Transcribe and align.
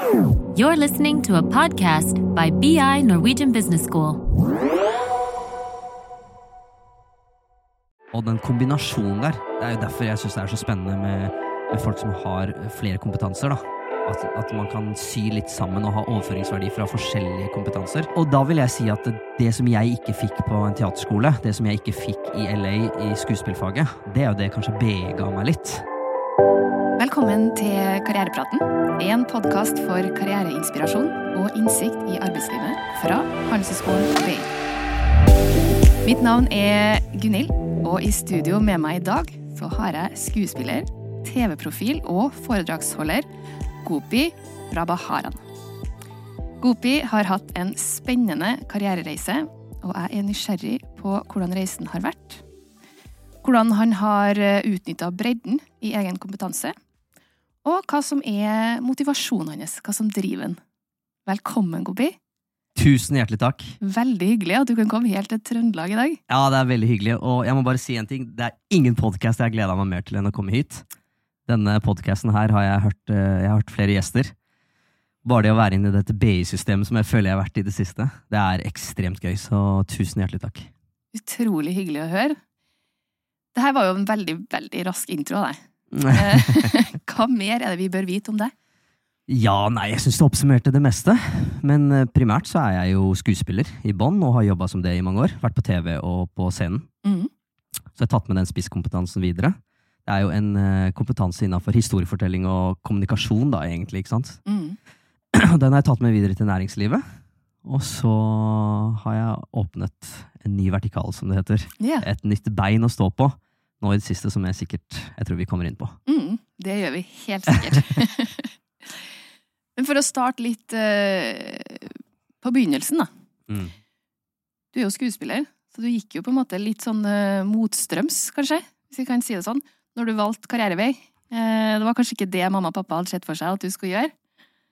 You're 0.00 0.76
listening 0.76 1.20
to 1.22 1.36
a 1.36 1.42
podcast 1.42 2.16
by 2.34 2.50
BI 2.50 3.02
Norwegian 3.02 3.52
Business 3.52 3.82
School. 3.82 4.16
Og 8.14 8.24
den 8.24 8.38
kombinasjonen 8.38 9.20
der, 9.22 9.36
det 9.60 9.66
er 9.66 9.70
jo 9.70 9.80
derfor 9.82 10.04
jeg 10.04 10.18
syns 10.18 10.34
det 10.34 10.42
er 10.42 10.46
så 10.46 10.56
spennende 10.56 10.96
med, 10.96 11.28
med 11.72 11.82
folk 11.84 12.00
som 12.00 12.14
har 12.24 12.54
flere 12.78 12.96
kompetanser. 12.98 13.48
da. 13.48 13.56
At, 14.08 14.24
at 14.36 14.56
man 14.56 14.66
kan 14.72 14.88
sy 14.96 15.28
litt 15.36 15.50
sammen 15.52 15.84
og 15.84 15.92
ha 15.92 16.06
overføringsverdi 16.08 16.72
fra 16.74 16.88
forskjellige 16.88 17.52
kompetanser. 17.54 18.08
Og 18.16 18.32
da 18.32 18.40
vil 18.48 18.64
jeg 18.64 18.70
si 18.70 18.88
at 18.88 19.04
det, 19.38 19.52
som 19.54 19.68
jeg 19.68 20.00
ikke 20.00 20.16
fikk 20.24 20.42
på 20.48 20.64
en 20.64 20.74
teaterskole, 20.80 21.34
det 21.44 21.54
som 21.60 21.68
jeg 21.68 21.82
ikke 21.82 21.98
fikk 22.00 22.34
i 22.40 22.48
LA 22.56 22.74
i 23.04 23.12
skuespillfaget, 23.20 24.00
det 24.16 24.24
er 24.24 24.32
jo 24.32 24.38
det 24.40 24.52
kanskje 24.56 24.78
BE 24.80 25.16
ga 25.20 25.28
meg 25.36 25.52
litt. 25.52 25.80
Velkommen 27.20 27.50
til 27.52 27.98
Karrierepraten, 28.06 28.62
en 29.04 29.26
podkast 29.28 29.76
for 29.84 30.06
karriereinspirasjon 30.16 31.10
og 31.36 31.58
innsikt 31.58 31.98
i 32.08 32.16
arbeidslivet 32.16 32.78
fra 33.02 33.18
Handelshøyskolen 33.50 34.14
BI. 34.24 34.38
Mitt 36.06 36.24
navn 36.24 36.48
er 36.48 37.04
Gunhild, 37.20 37.52
og 37.84 38.00
i 38.00 38.08
studio 38.08 38.56
med 38.64 38.80
meg 38.80 39.02
i 39.02 39.04
dag 39.10 39.28
så 39.60 39.68
har 39.76 40.00
jeg 40.00 40.22
skuespiller, 40.22 40.88
TV-profil 41.28 42.00
og 42.08 42.32
foredragsholder 42.48 43.28
Gopi 43.84 44.30
Rabaharan. 44.72 45.36
Gopi 46.64 47.02
har 47.04 47.28
hatt 47.28 47.52
en 47.52 47.76
spennende 47.76 48.56
karrierereise, 48.72 49.42
og 49.84 49.92
jeg 49.92 50.08
er 50.08 50.30
nysgjerrig 50.32 50.76
på 51.04 51.20
hvordan 51.20 51.52
reisen 51.52 51.92
har 51.92 52.08
vært. 52.08 52.44
Hvordan 53.44 53.76
han 53.76 53.98
har 54.00 54.46
utnytta 54.64 55.12
bredden 55.12 55.60
i 55.84 55.92
egen 56.00 56.16
kompetanse, 56.16 56.72
og 57.68 57.84
hva 57.90 58.00
som 58.04 58.22
er 58.26 58.80
motivasjonen 58.84 59.58
hans, 59.58 59.78
hva 59.84 59.94
som 59.96 60.08
driver 60.12 60.48
han. 60.48 60.58
Velkommen, 61.28 61.84
Gobi. 61.86 62.08
Tusen 62.80 63.18
hjertelig 63.18 63.40
takk. 63.42 63.64
Veldig 63.82 64.28
hyggelig 64.30 64.56
at 64.60 64.70
du 64.70 64.76
kan 64.78 64.88
komme 64.88 65.10
helt 65.12 65.28
til 65.28 65.40
Trøndelag 65.44 65.92
i 65.92 65.98
dag. 65.98 66.16
Ja, 66.32 66.40
det 66.52 66.60
er 66.62 66.70
veldig 66.70 66.88
hyggelig. 66.88 67.16
Og 67.18 67.42
jeg 67.44 67.56
må 67.58 67.64
bare 67.66 67.82
si 67.82 67.96
en 68.00 68.08
ting. 68.08 68.28
Det 68.36 68.46
er 68.46 68.56
ingen 68.72 68.96
podkast 68.96 69.42
jeg 69.42 69.50
har 69.50 69.54
gleda 69.54 69.76
meg 69.76 69.90
mer 69.90 70.06
til 70.06 70.20
enn 70.20 70.30
å 70.30 70.34
komme 70.34 70.54
hit. 70.54 70.80
Denne 71.50 71.76
podkasten 71.84 72.32
her 72.32 72.54
har 72.54 72.64
jeg 72.64 72.84
hørt, 72.86 73.00
jeg 73.12 73.48
har 73.50 73.58
hørt 73.58 73.74
flere 73.74 73.96
gjester. 73.98 74.30
Bare 75.28 75.44
det 75.44 75.52
å 75.52 75.58
være 75.58 75.76
inne 75.76 75.90
i 75.90 75.96
dette 75.98 76.16
BI-systemet 76.16 76.88
som 76.88 76.96
jeg 76.96 77.08
føler 77.10 77.28
jeg 77.28 77.36
har 77.36 77.42
vært 77.42 77.60
i 77.60 77.66
det 77.66 77.74
siste, 77.76 78.06
det 78.32 78.40
er 78.40 78.62
ekstremt 78.64 79.20
gøy. 79.20 79.34
Så 79.36 79.58
tusen 79.90 80.22
hjertelig 80.22 80.40
takk. 80.46 80.62
Utrolig 81.18 81.74
hyggelig 81.76 82.06
å 82.06 82.12
høre. 82.14 82.38
Det 83.50 83.64
her 83.66 83.74
var 83.76 83.90
jo 83.90 83.98
en 83.98 84.06
veldig, 84.08 84.36
veldig 84.48 84.86
rask 84.88 85.10
intro 85.12 85.42
av 85.42 85.50
deg. 85.50 85.66
Hva 87.10 87.26
mer 87.30 87.58
er 87.58 87.72
det 87.72 87.78
vi 87.80 87.90
bør 87.92 88.08
vite 88.08 88.32
om 88.32 88.38
deg? 88.40 88.52
Ja, 89.30 89.68
nei, 89.70 89.92
jeg 89.92 90.02
syns 90.02 90.18
du 90.18 90.24
oppsummerte 90.26 90.72
det 90.74 90.82
meste. 90.82 91.14
Men 91.66 91.90
primært 92.14 92.48
så 92.50 92.64
er 92.64 92.76
jeg 92.80 92.96
jo 92.96 93.12
skuespiller 93.18 93.68
i 93.86 93.94
bånn 93.94 94.18
og 94.26 94.40
har 94.40 94.48
jobba 94.48 94.66
som 94.70 94.82
det 94.82 94.96
i 94.96 95.04
mange 95.06 95.22
år. 95.26 95.36
Vært 95.42 95.54
på 95.54 95.66
TV 95.66 95.92
og 95.98 96.24
på 96.34 96.48
scenen. 96.54 96.80
Mm. 97.06 97.28
Så 97.76 98.02
jeg 98.02 98.08
har 98.08 98.14
tatt 98.16 98.30
med 98.30 98.40
den 98.40 98.48
spisskompetansen 98.48 99.22
videre. 99.22 99.52
Det 100.02 100.16
er 100.16 100.24
jo 100.24 100.32
en 100.34 100.48
kompetanse 100.98 101.44
innafor 101.46 101.76
historiefortelling 101.78 102.48
og 102.50 102.80
kommunikasjon, 102.86 103.52
da, 103.52 103.62
egentlig. 103.68 104.02
ikke 104.02 104.16
sant? 104.16 104.32
Mm. 104.50 104.74
Den 105.60 105.70
har 105.70 105.78
jeg 105.78 105.88
tatt 105.92 106.02
med 106.02 106.16
videre 106.16 106.34
til 106.34 106.48
næringslivet. 106.50 107.04
Og 107.70 107.82
så 107.84 108.10
har 109.04 109.14
jeg 109.14 109.44
åpnet 109.62 110.12
en 110.46 110.56
ny 110.56 110.70
vertikal, 110.72 111.12
som 111.12 111.28
det 111.30 111.42
heter. 111.42 111.66
Yeah. 111.78 112.02
Et 112.08 112.22
nytt 112.24 112.48
bein 112.56 112.86
å 112.86 112.90
stå 112.90 113.10
på. 113.12 113.28
Nå 113.80 113.94
i 113.94 113.98
det 114.00 114.04
siste, 114.04 114.28
som 114.32 114.44
jeg 114.44 114.58
sikkert 114.58 114.98
jeg 115.16 115.26
tror 115.26 115.38
vi 115.38 115.46
kommer 115.48 115.68
inn 115.68 115.78
på. 115.78 115.88
Mm, 116.10 116.36
det 116.60 116.76
gjør 116.82 116.96
vi 116.98 117.04
helt 117.24 117.48
sikkert. 117.48 118.58
Men 119.78 119.88
for 119.88 119.96
å 119.96 120.04
starte 120.04 120.44
litt 120.44 120.74
uh, 120.76 121.32
på 122.44 122.52
begynnelsen, 122.52 123.00
da. 123.00 123.06
Mm. 123.48 123.68
Du 124.70 124.80
er 124.82 124.84
jo 124.84 124.92
skuespiller, 124.92 125.46
så 125.72 125.80
du 125.80 125.88
gikk 125.88 126.18
jo 126.18 126.24
på 126.26 126.32
en 126.32 126.40
måte 126.42 126.60
litt 126.60 126.84
sånn 126.84 127.00
uh, 127.06 127.46
motstrøms, 127.48 128.26
kanskje, 128.36 128.60
hvis 128.90 129.00
vi 129.00 129.08
kan 129.08 129.24
si 129.24 129.38
det 129.38 129.46
sånn, 129.46 129.62
når 129.96 130.10
du 130.10 130.18
valgte 130.18 130.50
karrierevei. 130.50 130.92
Uh, 131.32 131.80
det 131.80 131.86
var 131.86 131.96
kanskje 131.96 132.18
ikke 132.18 132.32
det 132.36 132.44
mamma 132.52 132.74
og 132.74 132.76
pappa 132.76 133.00
hadde 133.00 133.14
sett 133.14 133.24
for 133.24 133.38
seg 133.38 133.56
at 133.56 133.64
du 133.64 133.72
skulle 133.72 133.94
gjøre. 133.94 134.12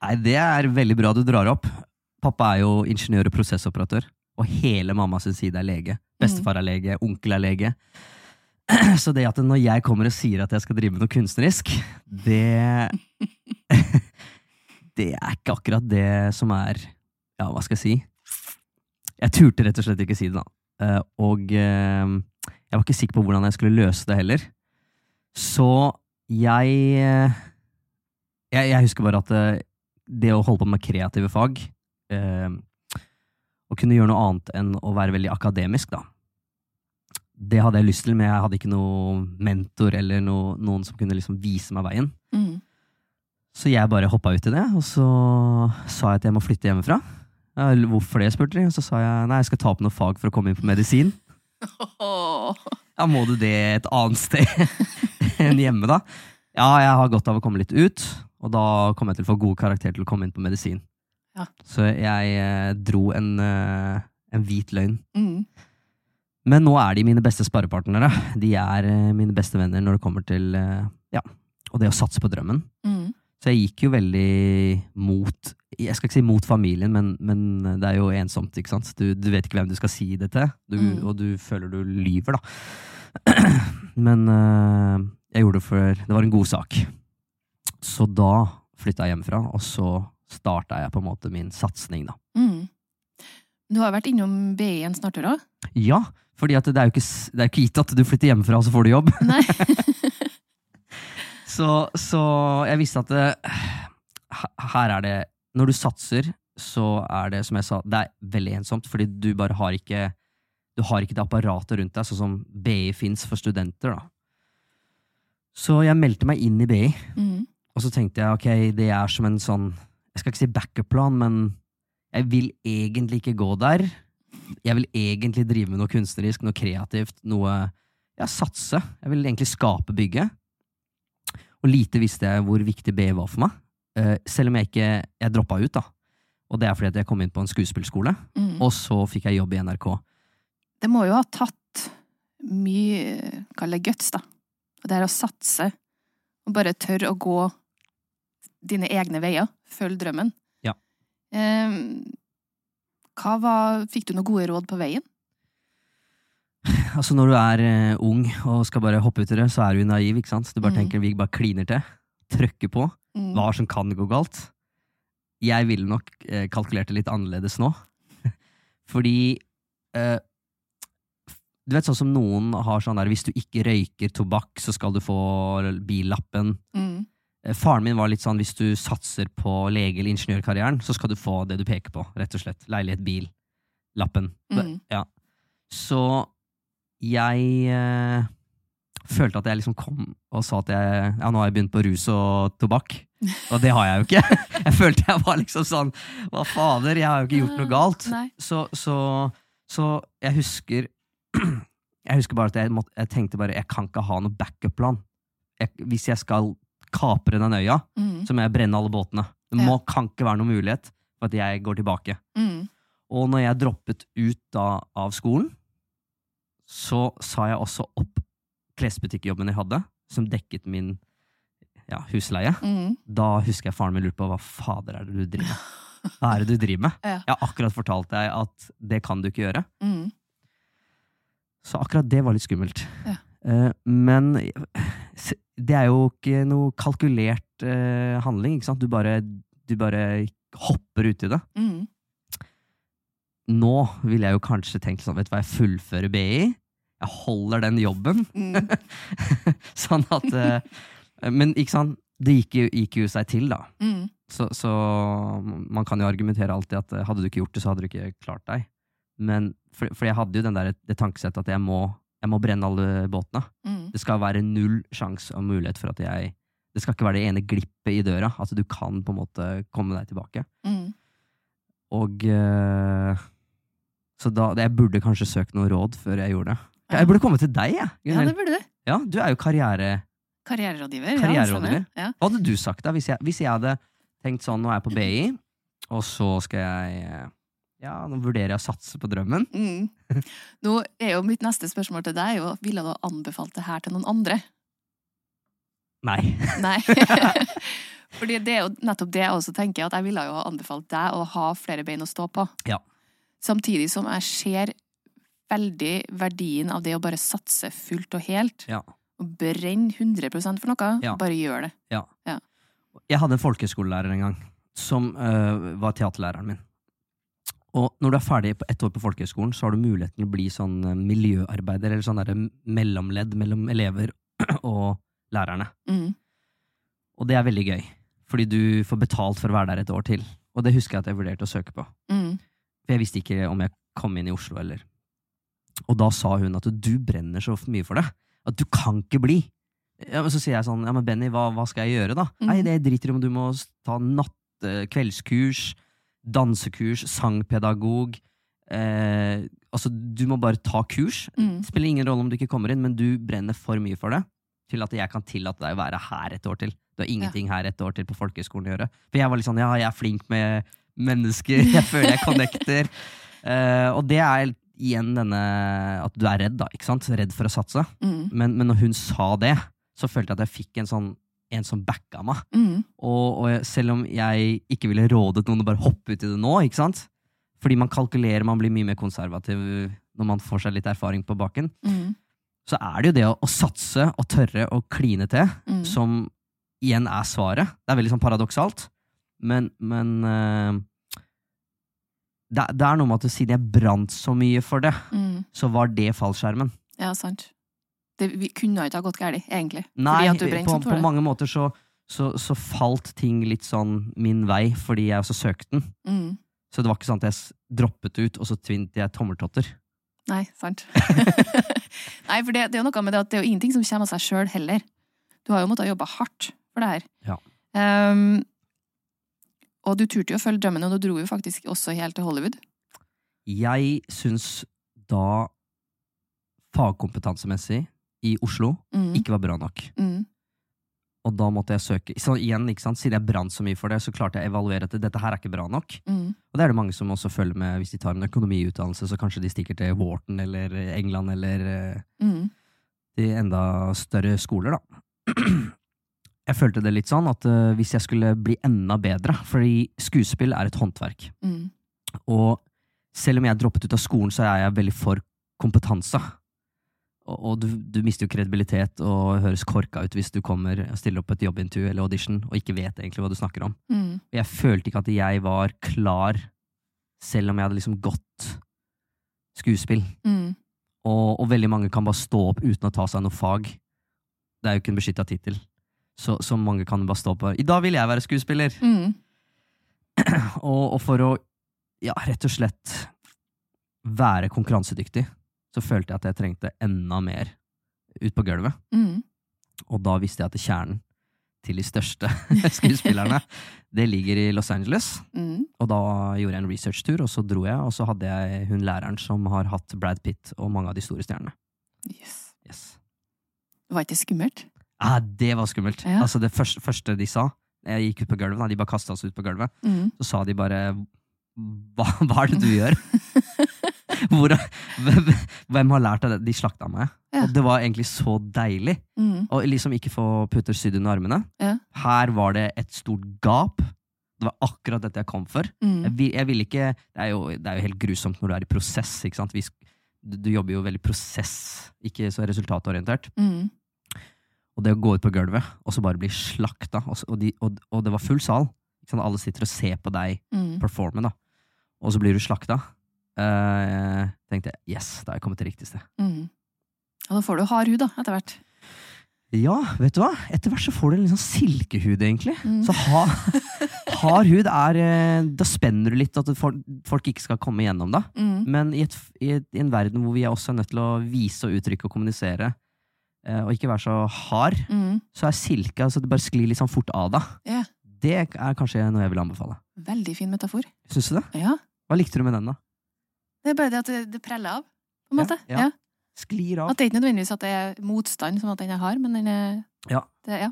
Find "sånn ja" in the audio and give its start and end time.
340.66-340.94, 359.48-359.68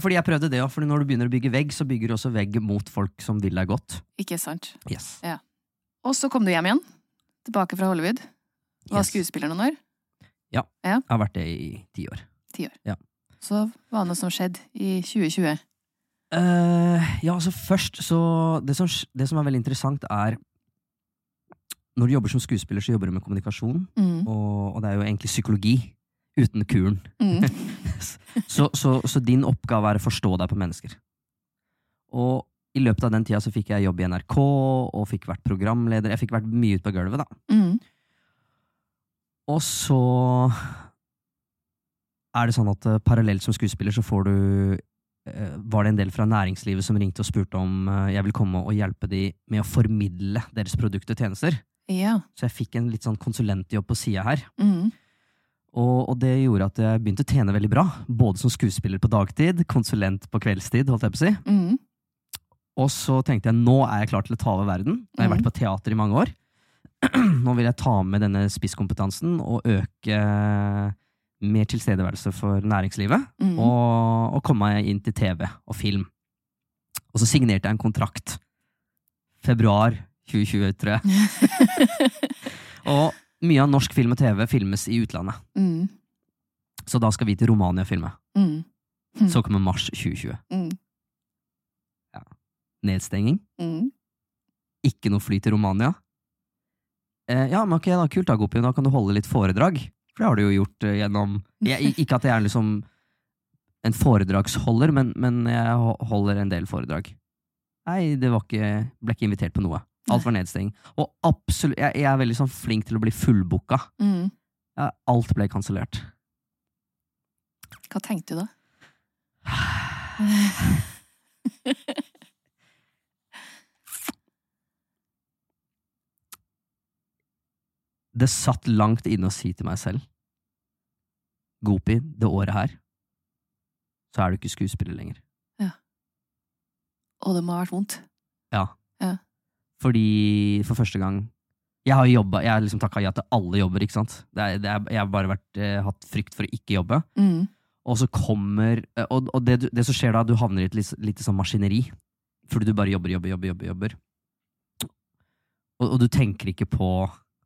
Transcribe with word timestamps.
Fordi 0.00 0.14
jeg 0.16 0.24
prøvde 0.24 0.48
det 0.48 0.62
òg, 0.64 0.70
for 0.72 0.80
når 0.80 1.02
du 1.02 1.04
begynner 1.10 1.28
å 1.28 1.32
bygge 1.34 1.50
vegg, 1.52 1.72
så 1.76 1.84
bygger 1.84 2.08
du 2.08 2.14
også 2.14 2.30
vegg 2.32 2.56
mot 2.62 2.88
folk 2.88 3.20
som 3.20 3.38
vil 3.42 3.52
deg 3.54 3.68
godt. 3.68 3.98
Ikke 4.18 4.38
sant. 4.40 4.70
Yes. 4.90 5.20
Og 6.04 6.14
så 6.16 6.30
kom 6.32 6.44
du 6.46 6.50
hjem 6.54 6.64
igjen. 6.70 6.80
Tilbake 7.44 7.76
fra 7.76 7.90
Hollywood. 7.90 8.22
Var 8.88 8.98
Yes. 9.02 9.10
skuespiller 9.12 9.48
noen 9.52 9.60
år. 9.66 9.76
Ja, 10.52 10.62
Jeg 10.84 11.02
har 11.10 11.18
vært 11.18 11.34
det 11.34 11.46
i 11.48 11.84
ti 11.92 12.06
år. 12.08 12.20
Ti 12.54 12.68
år? 12.70 12.96
Så 13.44 13.66
hva 13.90 13.98
var 14.00 14.04
det 14.08 14.16
som 14.16 14.30
skjedde 14.30 14.58
i 14.72 15.02
2020. 15.02 15.58
Uh, 16.32 16.98
ja, 17.22 17.34
altså 17.34 17.52
først 17.52 18.00
så 18.02 18.64
det 18.64 18.74
som, 18.78 18.88
det 19.14 19.28
som 19.28 19.38
er 19.38 19.44
veldig 19.44 19.60
interessant, 19.60 20.04
er 20.10 20.38
Når 21.96 22.06
du 22.10 22.14
jobber 22.16 22.32
som 22.32 22.42
skuespiller, 22.42 22.82
så 22.82 22.92
jobber 22.94 23.06
du 23.06 23.12
med 23.14 23.22
kommunikasjon, 23.22 23.84
Mm. 23.96 24.26
og, 24.26 24.74
og 24.74 24.82
det 24.82 24.90
er 24.90 24.94
jo 24.98 25.04
egentlig 25.06 25.30
psykologi 25.30 25.74
uten 26.36 26.64
kuren. 26.66 26.98
Mm. 27.22 27.44
Så, 28.50 28.66
så, 28.74 28.96
så 29.06 29.20
din 29.22 29.44
oppgave 29.46 29.92
er 29.92 30.00
å 30.00 30.02
forstå 30.02 30.32
deg 30.40 30.48
på 30.50 30.56
mennesker. 30.58 30.96
Og 32.18 32.42
i 32.74 32.80
løpet 32.82 33.04
av 33.06 33.12
den 33.14 33.22
tida 33.22 33.38
så 33.38 33.52
fikk 33.54 33.68
jeg 33.70 33.84
jobb 33.84 34.00
i 34.02 34.08
NRK, 34.10 34.34
og 34.90 35.04
fikk 35.06 35.28
vært 35.30 35.44
programleder. 35.46 36.10
Jeg 36.10 36.24
fikk 36.24 36.34
vært 36.34 36.48
mye 36.50 36.74
ute 36.80 36.82
på 36.82 36.92
gulvet, 36.96 37.22
da. 37.22 37.54
Mm. 37.54 37.76
Og 39.54 39.60
så 39.62 40.00
er 42.34 42.50
det 42.50 42.56
sånn 42.56 42.72
at 42.72 42.88
uh, 42.90 42.98
parallelt 43.06 43.44
som 43.46 43.54
skuespiller 43.54 43.94
så 43.94 44.02
får 44.02 44.26
du 44.26 44.34
eh, 44.74 45.54
Var 45.54 45.84
det 45.86 45.92
en 45.92 46.00
del 46.00 46.10
fra 46.14 46.26
næringslivet 46.26 46.82
som 46.82 46.98
ringte 46.98 47.22
og 47.22 47.28
spurte 47.28 47.60
om 47.60 47.86
eh, 47.86 48.14
jeg 48.16 48.26
vil 48.26 48.34
komme 48.34 48.64
og 48.64 48.74
hjelpe 48.74 49.06
de 49.10 49.28
med 49.52 49.62
å 49.62 49.68
formidle 49.68 50.42
deres 50.56 50.74
produkter 50.80 51.14
og 51.14 51.22
tjenester. 51.22 51.60
Ja. 51.92 52.18
Så 52.38 52.46
jeg 52.48 52.54
fikk 52.56 52.76
en 52.80 52.90
litt 52.92 53.02
sånn 53.04 53.18
konsulentjobb 53.20 53.86
på 53.86 53.96
sida 53.98 54.22
her. 54.24 54.44
Mm. 54.60 54.92
Og, 55.74 56.08
og 56.08 56.18
det 56.22 56.36
gjorde 56.44 56.68
at 56.70 56.78
jeg 56.78 57.00
begynte 57.02 57.24
å 57.26 57.32
tjene 57.34 57.52
veldig 57.52 57.70
bra. 57.72 57.84
Både 58.08 58.38
som 58.40 58.52
skuespiller 58.52 59.00
på 59.02 59.10
dagtid, 59.10 59.64
konsulent 59.68 60.28
på 60.30 60.40
kveldstid, 60.40 60.88
holdt 60.88 61.02
jeg 61.02 61.14
på 61.16 61.18
å 61.18 61.24
si. 61.24 61.32
Mm. 61.50 61.74
Og 62.78 62.88
så 62.90 63.18
tenkte 63.26 63.50
jeg 63.50 63.58
nå 63.58 63.80
er 63.86 64.04
jeg 64.04 64.10
klar 64.14 64.24
til 64.26 64.34
å 64.36 64.40
ta 64.40 64.54
over 64.54 64.66
verden. 64.70 65.02
Jeg 65.14 65.22
har 65.22 65.28
Mhm. 65.28 65.36
vært 65.36 65.46
på 65.50 65.54
teater 65.60 65.92
i 65.92 65.98
mange 65.98 66.14
år. 66.24 66.32
Nå 67.44 67.52
vil 67.54 67.66
jeg 67.68 67.76
ta 67.76 68.02
med 68.02 68.22
denne 68.24 68.46
spisskompetansen 68.48 69.36
og 69.44 69.60
øke 69.68 70.18
mer 71.44 71.64
tilstedeværelse 71.68 72.32
for 72.32 72.60
næringslivet. 72.64 73.26
Mm. 73.42 73.58
Og, 73.58 74.34
og 74.38 74.42
komme 74.46 74.70
meg 74.72 74.86
inn 74.88 75.00
til 75.04 75.12
TV 75.12 75.44
og 75.44 75.76
film. 75.76 76.06
Og 77.12 77.20
så 77.20 77.26
signerte 77.28 77.68
jeg 77.68 77.76
en 77.76 77.82
kontrakt. 77.82 78.38
Februar 79.44 79.98
2020, 80.30 80.76
tror 80.80 80.96
jeg. 80.96 81.02
Og 82.94 83.12
mye 83.44 83.64
av 83.64 83.70
norsk 83.70 83.92
film 83.96 84.14
og 84.14 84.20
TV 84.20 84.46
filmes 84.48 84.86
i 84.88 85.00
utlandet. 85.04 85.40
Mm. 85.58 85.88
Så 86.84 87.00
da 87.00 87.10
skal 87.14 87.28
vi 87.28 87.36
til 87.38 87.50
Romania 87.52 87.84
og 87.84 87.88
filme. 87.88 88.12
Mm. 88.36 88.62
Mm. 89.20 89.28
Så 89.32 89.42
kommer 89.44 89.62
mars 89.62 89.88
2020. 89.92 90.36
Mm. 90.52 90.72
Nedstenging. 92.84 93.38
Mm. 93.60 93.88
Ikke 94.84 95.12
noe 95.12 95.22
fly 95.24 95.38
til 95.40 95.54
Romania. 95.56 95.94
Eh, 97.30 97.46
ja, 97.54 97.62
men 97.64 97.78
ok, 97.78 97.88
da, 97.94 98.08
kult 98.12 98.28
da, 98.28 98.36
Gopi. 98.36 98.60
Da 98.60 98.74
kan 98.76 98.84
du 98.84 98.92
holde 98.92 99.16
litt 99.16 99.28
foredrag. 99.28 99.78
For 100.12 100.22
det 100.22 100.28
har 100.28 100.36
du 100.36 100.44
jo 100.44 100.56
gjort 100.58 100.88
eh, 100.88 100.98
gjennom 101.00 101.38
jeg, 101.70 101.94
Ikke 102.02 102.18
at 102.18 102.28
jeg 102.28 102.34
er 102.34 102.44
liksom 102.44 102.74
en 103.84 103.96
foredragsholder, 103.96 104.92
men, 104.96 105.12
men 105.20 105.42
jeg 105.48 105.96
holder 106.08 106.40
en 106.40 106.52
del 106.52 106.68
foredrag. 106.68 107.10
Nei, 107.84 108.14
det 108.16 108.30
ikke 108.32 108.68
Ble 109.04 109.16
ikke 109.16 109.26
invitert 109.28 109.56
på 109.56 109.64
noe. 109.64 109.82
Alt 110.12 110.24
var 110.26 110.34
nedstenging. 110.36 110.72
Og 111.00 111.08
absolutt 111.24 111.78
jeg, 111.80 111.96
jeg 112.02 112.08
er 112.10 112.18
veldig 112.20 112.36
sånn 112.36 112.50
flink 112.52 112.88
til 112.88 112.98
å 112.98 113.02
bli 113.04 113.12
fullbooka. 113.14 113.78
Mm. 114.02 114.28
Ja, 114.78 114.90
alt 115.10 115.30
ble 115.36 115.48
kansellert. 115.52 116.02
Hva 117.92 118.02
tenkte 118.04 118.34
du 118.34 118.42
da? 118.42 118.48
Det 128.14 128.28
satt 128.30 128.68
langt 128.70 129.08
inne 129.10 129.26
å 129.26 129.34
si 129.34 129.48
til 129.58 129.66
meg 129.66 129.74
selv 129.80 129.98
Gopi, 131.66 131.96
det 131.98 132.28
året 132.28 132.54
her, 132.54 132.74
så 134.14 134.22
er 134.22 134.30
du 134.30 134.36
ikke 134.38 134.52
skuespiller 134.52 134.94
lenger. 134.94 135.18
Og 137.24 137.36
det 137.36 137.44
må 137.44 137.54
ha 137.56 137.62
vært 137.62 137.72
vondt. 137.72 137.94
Ja. 138.52 138.66
Fordi 139.84 140.62
for 140.64 140.78
første 140.78 141.00
gang 141.02 141.24
Jeg 141.84 141.98
har 141.98 142.06
jobba, 142.08 142.40
jeg 142.40 142.48
har 142.48 142.62
liksom 142.64 142.80
takka 142.80 143.02
ja 143.04 143.10
til 143.12 143.26
alle 143.36 143.58
jobber, 143.60 143.82
ikke 143.84 143.92
sant. 143.92 144.12
Det 144.32 144.40
er, 144.40 144.60
det 144.62 144.70
er, 144.72 144.86
jeg 144.88 145.02
har 145.02 145.10
bare 145.12 145.28
vært, 145.34 145.58
eh, 145.60 145.82
hatt 145.84 146.06
frykt 146.08 146.32
for 146.32 146.46
å 146.46 146.54
ikke 146.56 146.78
jobbe. 146.78 147.02
Mm. 147.20 147.42
Og 147.84 147.98
så 148.00 148.08
kommer 148.08 148.80
eh, 148.80 149.04
Og, 149.12 149.28
og 149.36 149.44
det, 149.44 149.68
det 149.68 149.84
som 149.84 149.92
skjer 149.92 150.16
da, 150.16 150.22
du 150.24 150.32
havner 150.40 150.64
i 150.64 150.70
et 150.70 150.78
litt, 150.78 150.94
litt 151.04 151.20
sånn 151.20 151.36
maskineri. 151.36 151.82
Fordi 152.48 152.70
du 152.70 152.72
bare 152.72 152.94
jobber, 152.94 153.12
jobber, 153.12 153.34
jobber, 153.34 153.52
jobber. 153.52 153.68
jobber. 153.74 153.96
Og, 155.82 155.90
og 155.90 155.98
du 156.00 156.08
tenker 156.08 156.54
ikke 156.54 156.68
på 156.72 156.90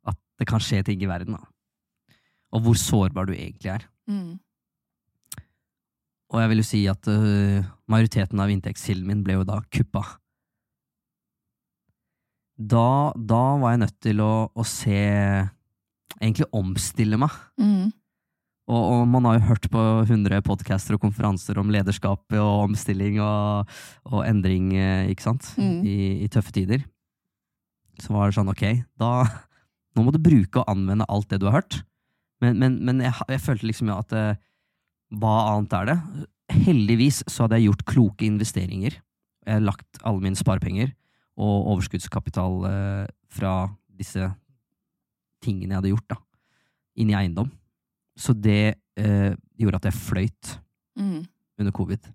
at 0.07 0.19
det 0.39 0.47
kan 0.47 0.63
skje 0.63 0.85
ting 0.87 1.03
i 1.03 1.09
verden. 1.09 1.35
da. 1.35 2.15
Og 2.55 2.63
hvor 2.63 2.79
sårbar 2.79 3.27
du 3.27 3.35
egentlig 3.35 3.73
er. 3.75 3.85
Mm. 4.09 4.39
Og 6.29 6.41
jeg 6.41 6.51
vil 6.51 6.61
jo 6.61 6.67
si 6.67 6.81
at 6.89 7.09
uh, 7.09 7.65
majoriteten 7.89 8.41
av 8.41 8.51
inntektskilden 8.53 9.07
min 9.09 9.23
ble 9.25 9.39
jo 9.39 9.47
da 9.47 9.59
kuppa. 9.73 10.05
Da, 12.59 13.13
da 13.15 13.43
var 13.61 13.73
jeg 13.73 13.81
nødt 13.85 13.97
til 14.03 14.19
å, 14.23 14.33
å 14.51 14.67
se 14.67 14.99
Egentlig 16.19 16.49
omstille 16.51 17.15
meg. 17.21 17.31
Mm. 17.61 17.91
Og, 18.69 18.79
og 18.81 19.03
man 19.07 19.23
har 19.29 19.37
jo 19.37 19.45
hørt 19.47 19.67
på 19.71 19.83
100 20.03 20.41
podcaster 20.43 20.97
og 20.97 21.03
konferanser 21.05 21.57
om 21.61 21.69
lederskap 21.71 22.35
og 22.35 22.65
omstilling 22.65 23.21
og, 23.23 23.69
og 24.09 24.25
endring, 24.27 24.73
eh, 24.75 25.11
ikke 25.13 25.29
sant, 25.29 25.53
Mm. 25.55 25.85
I, 25.87 25.95
i 26.25 26.27
tøffe 26.27 26.51
tider. 26.51 26.83
Så 28.03 28.11
var 28.11 28.27
det 28.27 28.35
sånn, 28.35 28.51
ok, 28.51 28.65
da 28.99 29.11
Nå 29.97 30.03
må 30.05 30.11
du 30.13 30.19
bruke 30.21 30.61
og 30.61 30.69
anvende 30.69 31.07
alt 31.09 31.31
det 31.31 31.39
du 31.41 31.47
har 31.47 31.57
hørt. 31.59 31.79
Men, 32.43 32.59
men, 32.61 32.75
men 32.85 32.99
jeg, 33.03 33.15
jeg 33.31 33.41
følte 33.41 33.67
liksom 33.67 33.89
at 33.95 34.13
eh, 34.15 34.37
hva 35.17 35.33
annet 35.55 35.73
er 35.79 35.89
det? 35.89 35.97
Heldigvis 36.67 37.23
så 37.25 37.45
hadde 37.45 37.57
jeg 37.57 37.71
gjort 37.71 37.87
kloke 37.89 38.27
investeringer. 38.27 38.99
Jeg 39.47 39.57
har 39.57 39.65
lagt 39.65 40.03
alle 40.03 40.23
mine 40.23 40.39
sparepenger 40.39 40.93
og 41.39 41.69
overskuddskapital 41.73 42.59
eh, 42.69 43.05
fra 43.31 43.53
disse 43.99 44.27
tingene 45.43 45.71
jeg 45.73 45.79
hadde 45.79 45.93
gjort, 45.93 46.07
da, 46.11 46.17
inn 46.99 47.11
i 47.13 47.15
eiendom. 47.15 47.49
Så 48.19 48.33
det 48.35 48.75
eh, 48.99 49.31
gjorde 49.59 49.79
at 49.81 49.89
jeg 49.91 49.99
fløyt 50.01 50.57
Mm. 50.99 51.21
under 51.61 51.71
covid. 51.71 52.09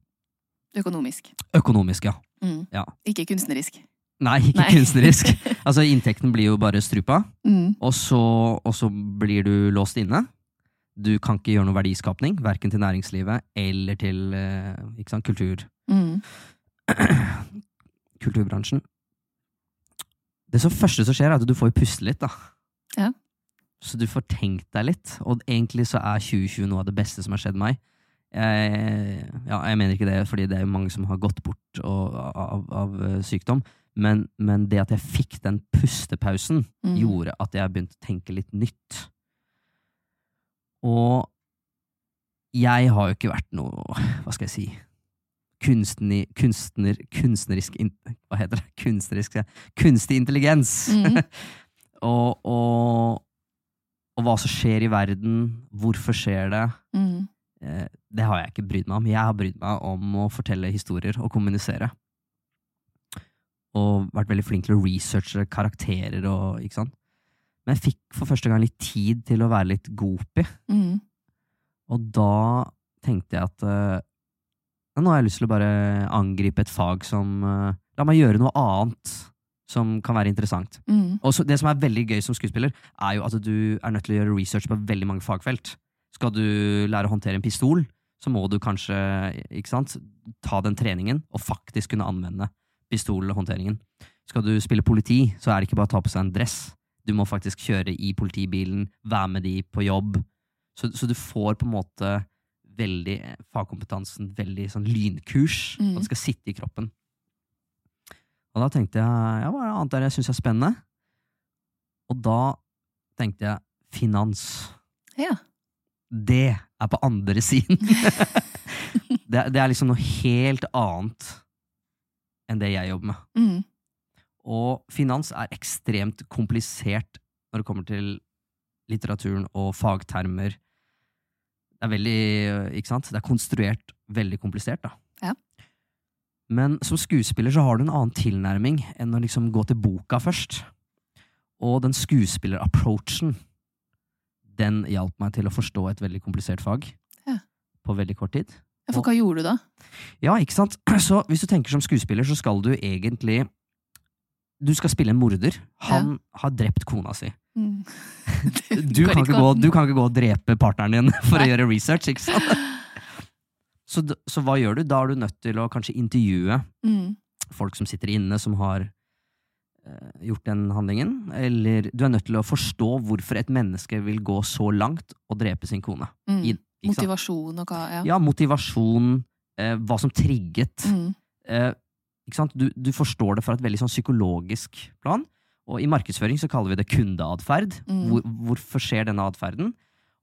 Økonomisk. 0.76 1.30
Økonomisk, 1.56 2.04
ja. 2.04 2.12
Mm. 2.42 2.66
Ja. 2.74 2.82
Ikke 3.08 3.24
kunstnerisk. 3.30 3.78
Nei, 4.20 4.38
ikke 4.50 4.60
Nei. 4.60 4.70
kunstnerisk. 4.74 5.30
Altså, 5.64 5.80
inntekten 5.88 6.28
blir 6.34 6.50
jo 6.50 6.56
bare 6.60 6.82
strupa, 6.84 7.22
Mm. 7.46 7.76
og 7.80 7.94
så, 7.96 8.18
og 8.60 8.74
så 8.76 8.90
blir 8.92 9.42
du 9.46 9.70
låst 9.72 9.96
inne. 9.96 10.26
Du 10.94 11.16
kan 11.18 11.38
ikke 11.40 11.54
gjøre 11.56 11.64
noe 11.70 11.74
verdiskapning, 11.78 12.36
verken 12.44 12.70
til 12.70 12.78
næringslivet 12.84 13.40
eller 13.56 13.94
til 13.96 14.34
eh, 14.34 14.76
sant, 15.08 15.24
kultur, 15.24 15.64
Mm. 15.88 16.20
kulturbransjen. 18.22 18.82
Det 20.54 20.61
som 20.62 20.70
første 20.70 21.02
som 21.06 21.16
skjer, 21.16 21.32
er 21.32 21.40
at 21.40 21.46
du 21.49 21.54
får 21.58 21.73
puste 21.75 22.06
litt, 22.06 22.20
da. 22.23 22.30
Ja. 22.96 23.08
Så 23.84 23.99
du 24.00 24.06
får 24.08 24.23
tenkt 24.30 24.68
deg 24.73 24.87
litt, 24.92 25.16
og 25.26 25.42
egentlig 25.50 25.88
så 25.90 25.99
er 25.99 26.23
2020 26.23 26.68
noe 26.70 26.84
av 26.84 26.87
det 26.88 26.94
beste 26.96 27.25
som 27.26 27.34
har 27.34 27.42
skjedd 27.42 27.58
meg. 27.58 27.80
Jeg, 28.34 29.18
ja, 29.46 29.58
jeg 29.68 29.78
mener 29.78 29.94
ikke 29.94 30.08
det, 30.08 30.20
fordi 30.30 30.46
det 30.50 30.56
er 30.56 30.64
jo 30.64 30.70
mange 30.73 30.90
som 30.94 31.04
har 31.11 31.18
gått 31.23 31.42
bort 31.46 31.80
og, 31.87 32.14
av, 32.18 32.64
av 32.75 32.94
eh, 33.06 33.18
sykdom, 33.26 33.61
men, 33.94 34.25
men 34.42 34.64
det 34.70 34.80
at 34.82 34.94
jeg 34.94 35.02
fikk 35.04 35.37
den 35.44 35.61
pustepausen, 35.75 36.64
Mm. 36.84 36.96
gjorde 37.00 37.32
at 37.40 37.54
jeg 37.56 37.70
begynte 37.73 37.94
å 37.96 38.06
tenke 38.06 38.34
litt 38.37 38.50
nytt. 38.52 38.99
Og 40.84 41.25
jeg 42.54 42.90
har 42.92 43.08
jo 43.08 43.14
ikke 43.16 43.30
vært 43.32 43.49
noe, 43.56 43.94
hva 44.25 44.34
skal 44.34 44.44
jeg 44.49 44.52
si, 44.52 44.66
kunstner, 45.64 46.26
kunstner, 46.37 46.99
kunstnerisk 47.14 47.76
in, 47.80 47.90
Hva 48.28 48.38
heter 48.42 48.61
det? 48.61 48.66
Kunstnerisk. 48.83 49.38
Kunstig 49.80 50.18
intelligens! 50.21 50.73
Mm. 50.92 51.18
og, 52.12 52.40
og, 52.44 53.23
og 54.18 54.26
hva 54.26 54.35
som 54.40 54.52
skjer 54.52 54.85
i 54.87 54.90
verden, 54.92 55.38
hvorfor 55.73 56.16
skjer 56.16 56.52
det, 56.52 56.64
Mm. 56.94 57.25
eh, 57.64 57.87
det 58.14 58.25
har 58.28 58.42
jeg 58.42 58.52
ikke 58.52 58.66
brydd 58.71 58.87
meg 58.92 58.97
om. 59.00 59.06
Jeg 59.11 59.18
har 59.18 59.35
brydd 59.35 59.56
meg 59.59 59.80
om 59.88 60.18
å 60.23 60.28
fortelle 60.30 60.68
historier 60.71 61.16
og 61.18 61.33
kommunisere. 61.35 61.88
Og 63.75 64.04
vært 64.14 64.28
veldig 64.30 64.44
flink 64.47 64.68
til 64.68 64.76
å 64.76 64.83
researche 64.85 65.42
karakterer 65.50 66.23
og 66.30 66.61
ikke 66.62 66.78
sant. 66.78 66.92
Men 67.66 67.75
jeg 67.75 67.87
fikk 67.88 68.00
for 68.14 68.28
første 68.30 68.50
gang 68.52 68.61
litt 68.62 68.76
tid 68.78 69.25
til 69.26 69.42
å 69.42 69.49
være 69.50 69.73
litt 69.73 69.88
gopi. 69.99 70.44
Mm. 70.71 71.00
Og 71.90 72.04
da 72.14 72.30
tenkte 73.04 73.38
jeg 73.40 73.49
at 73.49 73.64
eh, 73.66 73.99
nå 75.02 75.10
har 75.10 75.20
jeg 75.20 75.26
lyst 75.28 75.40
til 75.40 75.48
å 75.48 75.52
bare 75.54 75.70
angripe 76.14 76.62
et 76.62 76.70
fag 76.70 77.06
som 77.06 77.40
eh, 77.42 77.80
La 77.94 78.02
meg 78.06 78.18
gjøre 78.18 78.40
noe 78.42 78.50
annet 78.58 79.10
som 79.70 79.98
kan 80.04 80.16
være 80.18 80.30
interessant. 80.32 80.80
Mm. 80.90 81.20
Og 81.22 81.34
så, 81.34 81.44
det 81.46 81.60
som 81.60 81.68
er 81.70 81.80
veldig 81.80 82.02
gøy 82.10 82.22
som 82.26 82.36
skuespiller, 82.36 82.72
er 83.00 83.16
jo 83.16 83.24
at 83.26 83.36
du 83.42 83.78
er 83.78 83.94
nødt 83.94 84.06
til 84.06 84.16
å 84.16 84.18
gjøre 84.18 84.34
research 84.34 84.66
på 84.70 84.78
veldig 84.90 85.08
mange 85.08 85.24
fagfelt. 85.24 85.76
Skal 86.14 86.32
du 86.34 86.44
lære 86.90 87.08
å 87.08 87.12
håndtere 87.14 87.38
en 87.38 87.44
pistol, 87.44 87.84
så 88.22 88.32
må 88.32 88.44
du 88.50 88.58
kanskje 88.62 88.96
sant, 89.68 89.96
ta 90.44 90.60
den 90.64 90.76
treningen 90.78 91.22
og 91.34 91.42
faktisk 91.42 91.92
kunne 91.92 92.06
anvende 92.08 92.48
pistolhåndteringen. 92.92 93.78
Skal 94.30 94.44
du 94.46 94.54
spille 94.62 94.84
politi, 94.86 95.34
så 95.40 95.52
er 95.52 95.60
det 95.60 95.68
ikke 95.68 95.80
bare 95.80 95.90
å 95.90 95.94
ta 95.96 96.02
på 96.04 96.12
seg 96.12 96.24
en 96.24 96.34
dress. 96.34 96.59
Du 97.04 97.12
må 97.16 97.26
faktisk 97.28 97.61
kjøre 97.66 97.92
i 97.92 98.14
politibilen, 98.16 98.87
være 99.04 99.33
med 99.35 99.44
de 99.44 99.59
på 99.68 99.85
jobb. 99.85 100.16
Så, 100.78 100.90
så 100.96 101.07
du 101.07 101.14
får 101.14 101.59
på 101.61 101.68
en 101.68 101.74
måte 101.74 102.14
veldig 102.78 103.16
fagkompetansen 103.54 104.32
veldig 104.37 104.68
sånn 104.72 104.87
lynkurs. 104.88 105.76
Mm. 105.80 105.94
Og 105.94 106.02
det 106.02 106.08
skal 106.10 106.20
sitte 106.20 106.52
i 106.52 106.56
kroppen. 106.56 106.90
Og 108.54 108.62
da 108.62 108.70
tenkte 108.70 109.02
jeg 109.02 109.44
ja, 109.44 109.50
hva 109.50 109.62
er 109.62 109.70
det 109.70 109.74
annet 109.74 109.94
der 109.94 110.06
jeg 110.06 110.16
syns 110.16 110.30
er 110.30 110.38
spennende? 110.38 110.72
Og 112.12 112.20
da 112.22 112.40
tenkte 113.18 113.48
jeg 113.48 113.62
finans. 113.94 114.44
Ja. 115.18 115.34
Det 116.10 116.54
er 116.54 116.90
på 116.90 117.00
andre 117.02 117.42
siden. 117.42 117.78
det, 119.30 119.48
det 119.54 119.60
er 119.60 119.70
liksom 119.70 119.90
noe 119.90 120.10
helt 120.22 120.66
annet 120.70 121.30
enn 122.50 122.60
det 122.60 122.74
jeg 122.74 122.90
jobber 122.92 123.10
med. 123.10 123.22
Mm. 123.40 123.62
Og 124.44 124.84
finans 124.92 125.32
er 125.32 125.50
ekstremt 125.54 126.26
komplisert 126.32 127.18
når 127.50 127.62
det 127.62 127.68
kommer 127.68 127.87
til 127.88 128.10
litteraturen 128.92 129.46
og 129.56 129.72
fagtermer. 129.76 130.58
Det 131.85 131.90
er 131.90 131.99
veldig, 131.99 132.20
ikke 132.81 132.88
sant? 132.88 133.09
Det 133.12 133.18
er 133.18 133.25
konstruert 133.27 133.90
veldig 134.16 134.38
komplisert, 134.40 134.81
da. 134.81 134.94
Ja. 135.20 135.35
Men 136.49 136.79
som 136.81 136.97
skuespiller 136.97 137.53
så 137.53 137.61
har 137.66 137.77
du 137.77 137.85
en 137.85 137.92
annen 137.92 138.12
tilnærming 138.16 138.79
enn 138.97 139.12
å 139.12 139.20
liksom 139.20 139.51
gå 139.53 139.66
til 139.68 139.77
boka 139.77 140.16
først. 140.16 140.62
Og 141.61 141.83
den 141.85 141.92
skuespillerapproachen, 141.92 143.35
den 144.57 144.81
hjalp 144.88 145.12
meg 145.20 145.35
til 145.37 145.44
å 145.44 145.53
forstå 145.53 145.85
et 145.90 146.01
veldig 146.01 146.23
komplisert 146.25 146.64
fag. 146.64 146.88
Ja. 147.29 147.42
På 147.85 147.99
veldig 148.01 148.16
kort 148.16 148.33
tid. 148.33 148.49
Ja, 148.88 148.97
For 148.97 149.05
hva 149.05 149.12
gjorde 149.18 149.44
du 149.44 149.51
da? 149.51 149.59
Ja, 150.25 150.38
ikke 150.40 150.57
sant? 150.57 150.81
Så 151.05 151.20
hvis 151.29 151.44
du 151.44 151.51
tenker 151.53 151.77
som 151.77 151.85
skuespiller, 151.85 152.25
så 152.25 152.37
skal 152.40 152.64
du 152.64 152.73
egentlig 152.79 153.42
Du 154.62 154.70
skal 154.76 154.92
spille 154.92 155.10
en 155.14 155.18
morder. 155.18 155.56
Han 155.90 156.18
har 156.40 156.52
drept 156.54 156.84
kona 156.88 157.14
si. 157.16 157.30
Mm. 157.58 157.82
Du 158.96 159.04
kan, 159.06 159.22
gå, 159.26 159.48
du 159.60 159.68
kan 159.70 159.86
ikke 159.86 159.96
gå 159.96 160.04
og 160.08 160.14
drepe 160.14 160.56
partneren 160.58 160.92
din 161.08 161.12
for 161.28 161.38
Nei. 161.38 161.46
å 161.46 161.50
gjøre 161.52 161.68
research, 161.70 162.08
ikke 162.10 162.24
sant? 162.24 162.48
Så, 163.94 164.00
så 164.26 164.40
hva 164.42 164.56
gjør 164.58 164.78
du? 164.80 164.86
Da 164.88 165.02
er 165.04 165.12
du 165.12 165.20
nødt 165.20 165.36
til 165.44 165.58
å 165.60 165.68
kanskje 165.70 165.92
intervjue 166.00 166.56
Mm. 166.82 167.12
folk 167.54 167.76
som 167.76 167.86
sitter 167.86 168.10
inne, 168.16 168.38
som 168.42 168.56
har 168.58 168.86
uh, 168.88 170.08
gjort 170.24 170.42
den 170.48 170.64
handlingen. 170.74 171.12
Eller 171.36 171.90
du 171.92 172.02
er 172.06 172.10
nødt 172.16 172.24
til 172.26 172.40
å 172.40 172.42
forstå 172.42 172.88
hvorfor 173.06 173.38
et 173.38 173.52
menneske 173.52 174.00
vil 174.02 174.18
gå 174.24 174.40
så 174.42 174.70
langt 174.74 175.14
og 175.30 175.38
drepe 175.38 175.68
sin 175.70 175.84
kone. 175.84 176.08
Mm. 176.26 176.40
I? 176.42 176.56
Motivasjon 176.88 177.60
og 177.62 177.70
hva, 177.70 177.84
ja. 178.00 178.02
Ja, 178.14 178.18
motivasjon, 178.18 179.20
Uh, 179.54 179.76
hva 179.86 179.94
som 180.02 180.10
trigget. 180.10 180.82
Mm. 180.90 181.12
Sant? 181.46 181.76
Du, 182.54 182.70
du 182.72 182.90
forstår 182.96 183.38
det 183.38 183.44
fra 183.44 183.56
et 183.56 183.64
veldig 183.64 183.82
sånn 183.82 183.92
psykologisk 183.92 184.78
plan. 185.04 185.26
Og 185.68 185.80
i 185.80 185.88
markedsføring 185.88 186.38
så 186.40 186.48
kaller 186.50 186.74
vi 186.74 186.80
det 186.80 186.90
kundeatferd. 186.92 187.78
Mm. 187.88 188.06
Hvor, 188.10 188.24
hvorfor 188.48 188.84
skjer 188.84 189.08
denne 189.08 189.26
atferden? 189.28 189.72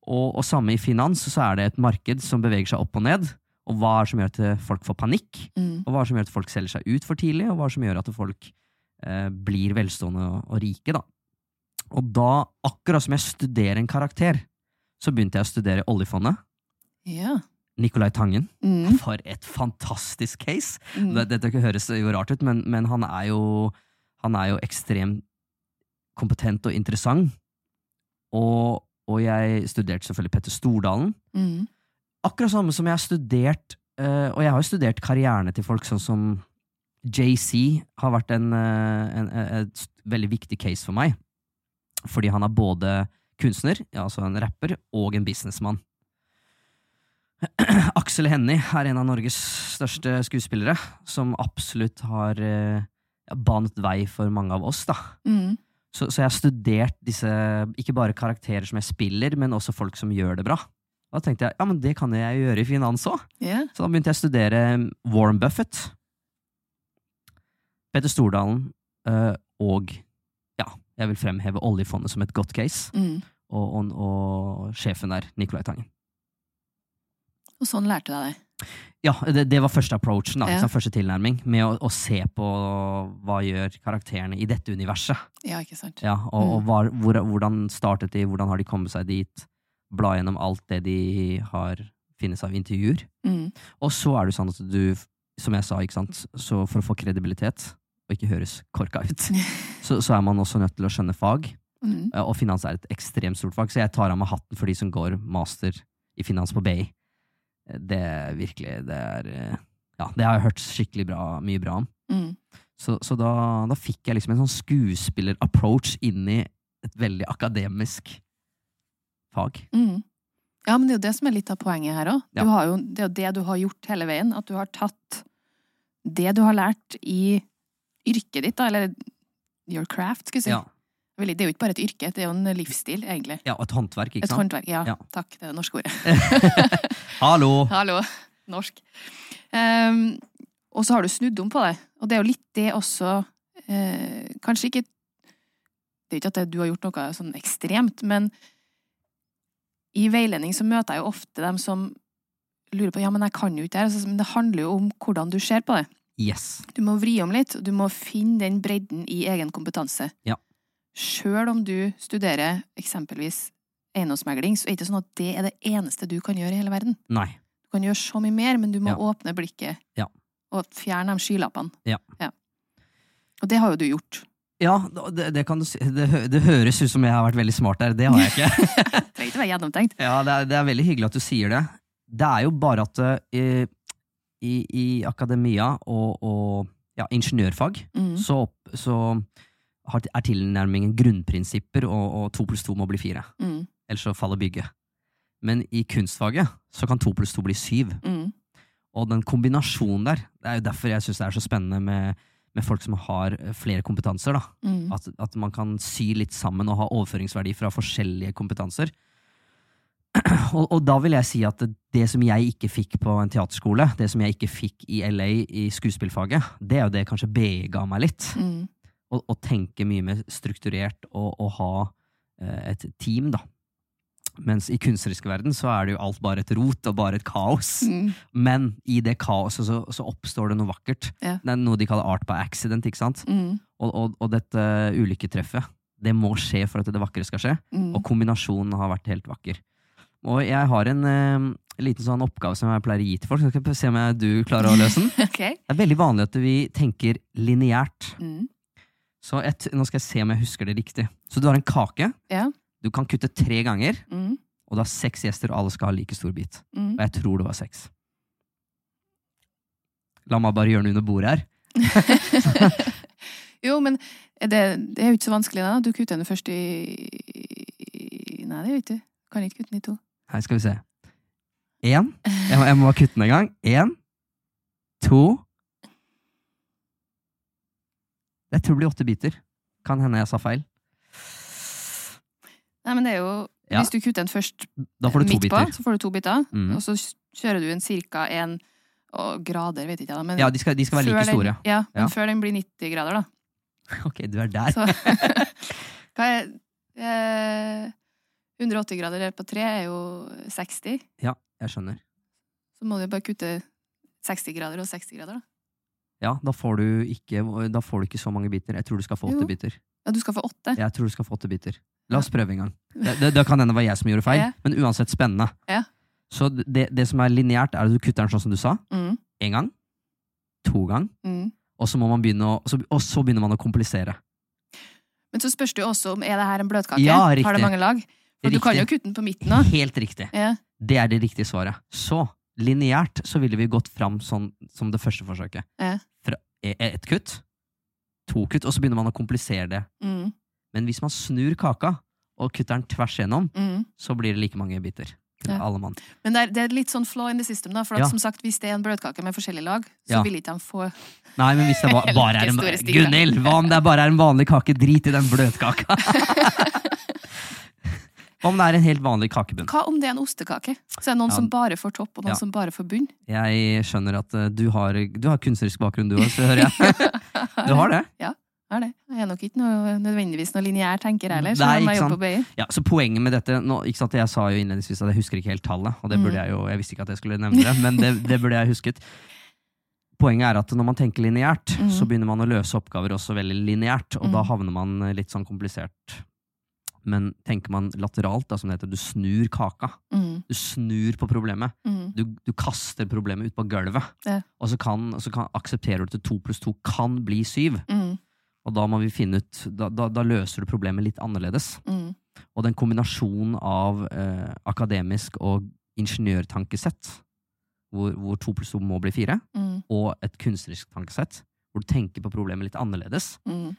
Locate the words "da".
10.97-11.03, 12.15-12.31, 54.89-54.97, 61.12-61.19, 63.84-63.89, 80.43-80.47, 113.19-113.32, 113.69-113.78, 128.58-128.69, 204.36-204.41, 210.84-210.97, 223.34-223.41, 265.62-265.75, 293.13-293.23, 305.39-305.41, 306.45-306.53, 307.73-307.81, 347.73-347.81, 384.32-384.41, 388.47-388.57, 398.75-398.85, 399.75-399.89, 399.89-400.07, 400.09-400.21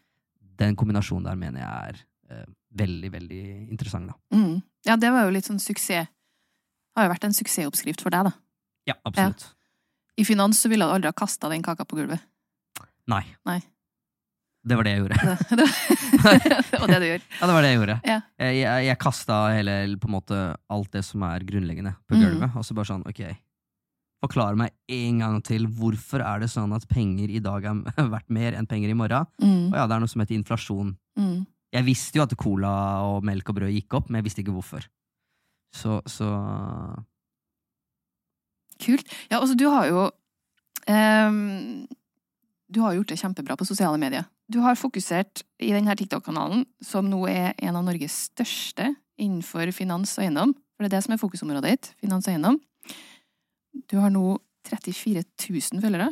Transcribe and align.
den 0.61 0.76
kombinasjonen 0.76 1.24
der 1.30 1.37
mener 1.40 1.61
jeg 1.62 1.94
er 1.94 2.02
eh, 2.30 2.44
veldig, 2.78 3.11
veldig 3.12 3.40
interessant. 3.70 4.08
da. 4.12 4.37
mm. 4.37 4.61
Ja, 4.88 4.96
det 4.98 5.11
var 5.14 5.24
jo 5.28 5.30
litt 5.35 5.46
sånn 5.46 5.61
suksess. 5.62 6.08
Har 6.96 7.06
jo 7.06 7.12
vært 7.14 7.24
en 7.24 7.32
suksessoppskrift 7.37 8.02
for 8.04 8.11
deg, 8.12 8.26
da. 8.26 8.32
Ja, 8.90 8.94
absolutt. 9.06 9.44
I 10.20 10.24
finans 10.28 10.58
så 10.61 10.68
ville 10.68 10.85
du 10.85 10.92
aldri 10.92 11.08
ha 11.08 11.14
kasta 11.16 11.48
den 11.48 11.62
kaka 11.64 11.85
på 11.88 11.96
gulvet. 11.96 12.20
Nei. 13.08 13.22
Nei. 13.48 13.61
Det 14.62 14.76
var 14.78 14.85
det 14.87 14.92
jeg 14.92 15.00
gjorde. 15.02 15.16
Det, 15.22 15.56
det, 15.62 15.68
det 16.70 16.80
var 16.82 16.90
det 16.92 16.98
du 17.02 17.06
gjør. 17.08 17.22
Ja, 17.40 17.46
det 17.48 17.54
var 17.56 17.62
det 17.64 17.70
jeg 17.72 17.78
gjorde. 17.80 17.96
Ja. 18.06 18.18
Jeg, 18.42 18.58
jeg, 18.61 18.85
jeg 18.90 18.98
kasta 19.02 19.38
hele, 19.56 19.76
på 20.02 20.11
en 20.11 20.14
måte, 20.18 20.42
alt 20.70 20.92
det 20.94 21.02
som 21.06 21.24
er 21.30 21.46
grunnleggende, 21.48 21.94
på 22.06 22.18
Mm. 22.18 22.22
gulvet. 22.26 22.58
Og 22.61 22.66
så 22.68 22.76
bare 22.76 22.90
sånn, 22.92 23.02
ok, 23.08 23.22
forklare 24.22 24.58
meg 24.61 24.70
en 24.94 25.18
gang 25.24 25.40
til 25.42 25.64
hvorfor 25.66 26.22
er 26.22 26.44
det 26.44 26.50
sånn 26.52 26.70
at 26.76 26.85
penger 26.90 27.30
i 27.35 27.40
dag 27.42 27.64
er 27.72 27.80
verdt 28.14 28.30
mer 28.30 28.54
enn 28.58 28.68
penger 28.70 28.92
i 28.92 28.98
morgen? 28.98 29.26
Mm, 29.42 29.72
Og 29.72 29.78
ja, 29.80 29.87
det 29.90 29.96
er 29.96 30.04
noe 30.04 30.12
som 30.12 30.22
heter 30.22 30.38
inflasjon. 30.38 30.92
mm, 31.18 31.40
Jeg 31.72 31.87
visste 31.87 32.18
jo 32.18 32.22
at 32.26 32.35
cola 32.37 32.72
og 33.08 33.24
melk 33.24 33.48
og 33.48 33.56
brød 33.56 33.72
gikk 33.72 33.94
opp, 33.96 34.11
men 34.11 34.20
jeg 34.20 34.24
visste 34.28 34.42
ikke 34.44 34.52
hvorfor. 34.52 34.85
Så, 35.72 36.02
så 36.06 36.28
kult. 38.82 39.08
Ja, 39.30 39.38
altså, 39.40 39.54
du 39.56 39.66
har 39.72 39.87
jo 39.88 40.02
um, 40.88 41.87
Du 42.72 42.80
har 42.85 42.94
gjort 42.96 43.08
det 43.12 43.18
kjempebra 43.20 43.56
på 43.61 43.66
sosiale 43.68 43.98
medier. 44.00 44.24
Du 44.52 44.61
har 44.64 44.76
fokusert 44.76 45.42
i 45.62 45.70
denne 45.72 45.94
TikTok-kanalen, 45.96 46.64
som 46.85 47.08
nå 47.08 47.22
er 47.30 47.52
en 47.62 47.76
av 47.78 47.85
Norges 47.87 48.14
største 48.30 48.90
innenfor 49.20 49.70
finans 49.76 50.14
og 50.18 50.24
eiendom. 50.26 50.54
For 50.76 50.85
det 50.85 50.90
er 50.90 50.96
det 50.98 51.02
som 51.06 51.14
er 51.14 51.20
fokusområdet 51.20 51.70
ditt. 51.72 51.90
Finans 52.02 52.26
og 52.28 52.32
eiendom. 52.35 52.58
Du 53.92 53.98
har 54.00 54.12
nå 54.12 54.35
34 54.68 55.22
000 55.48 55.85
følgere. 55.85 56.11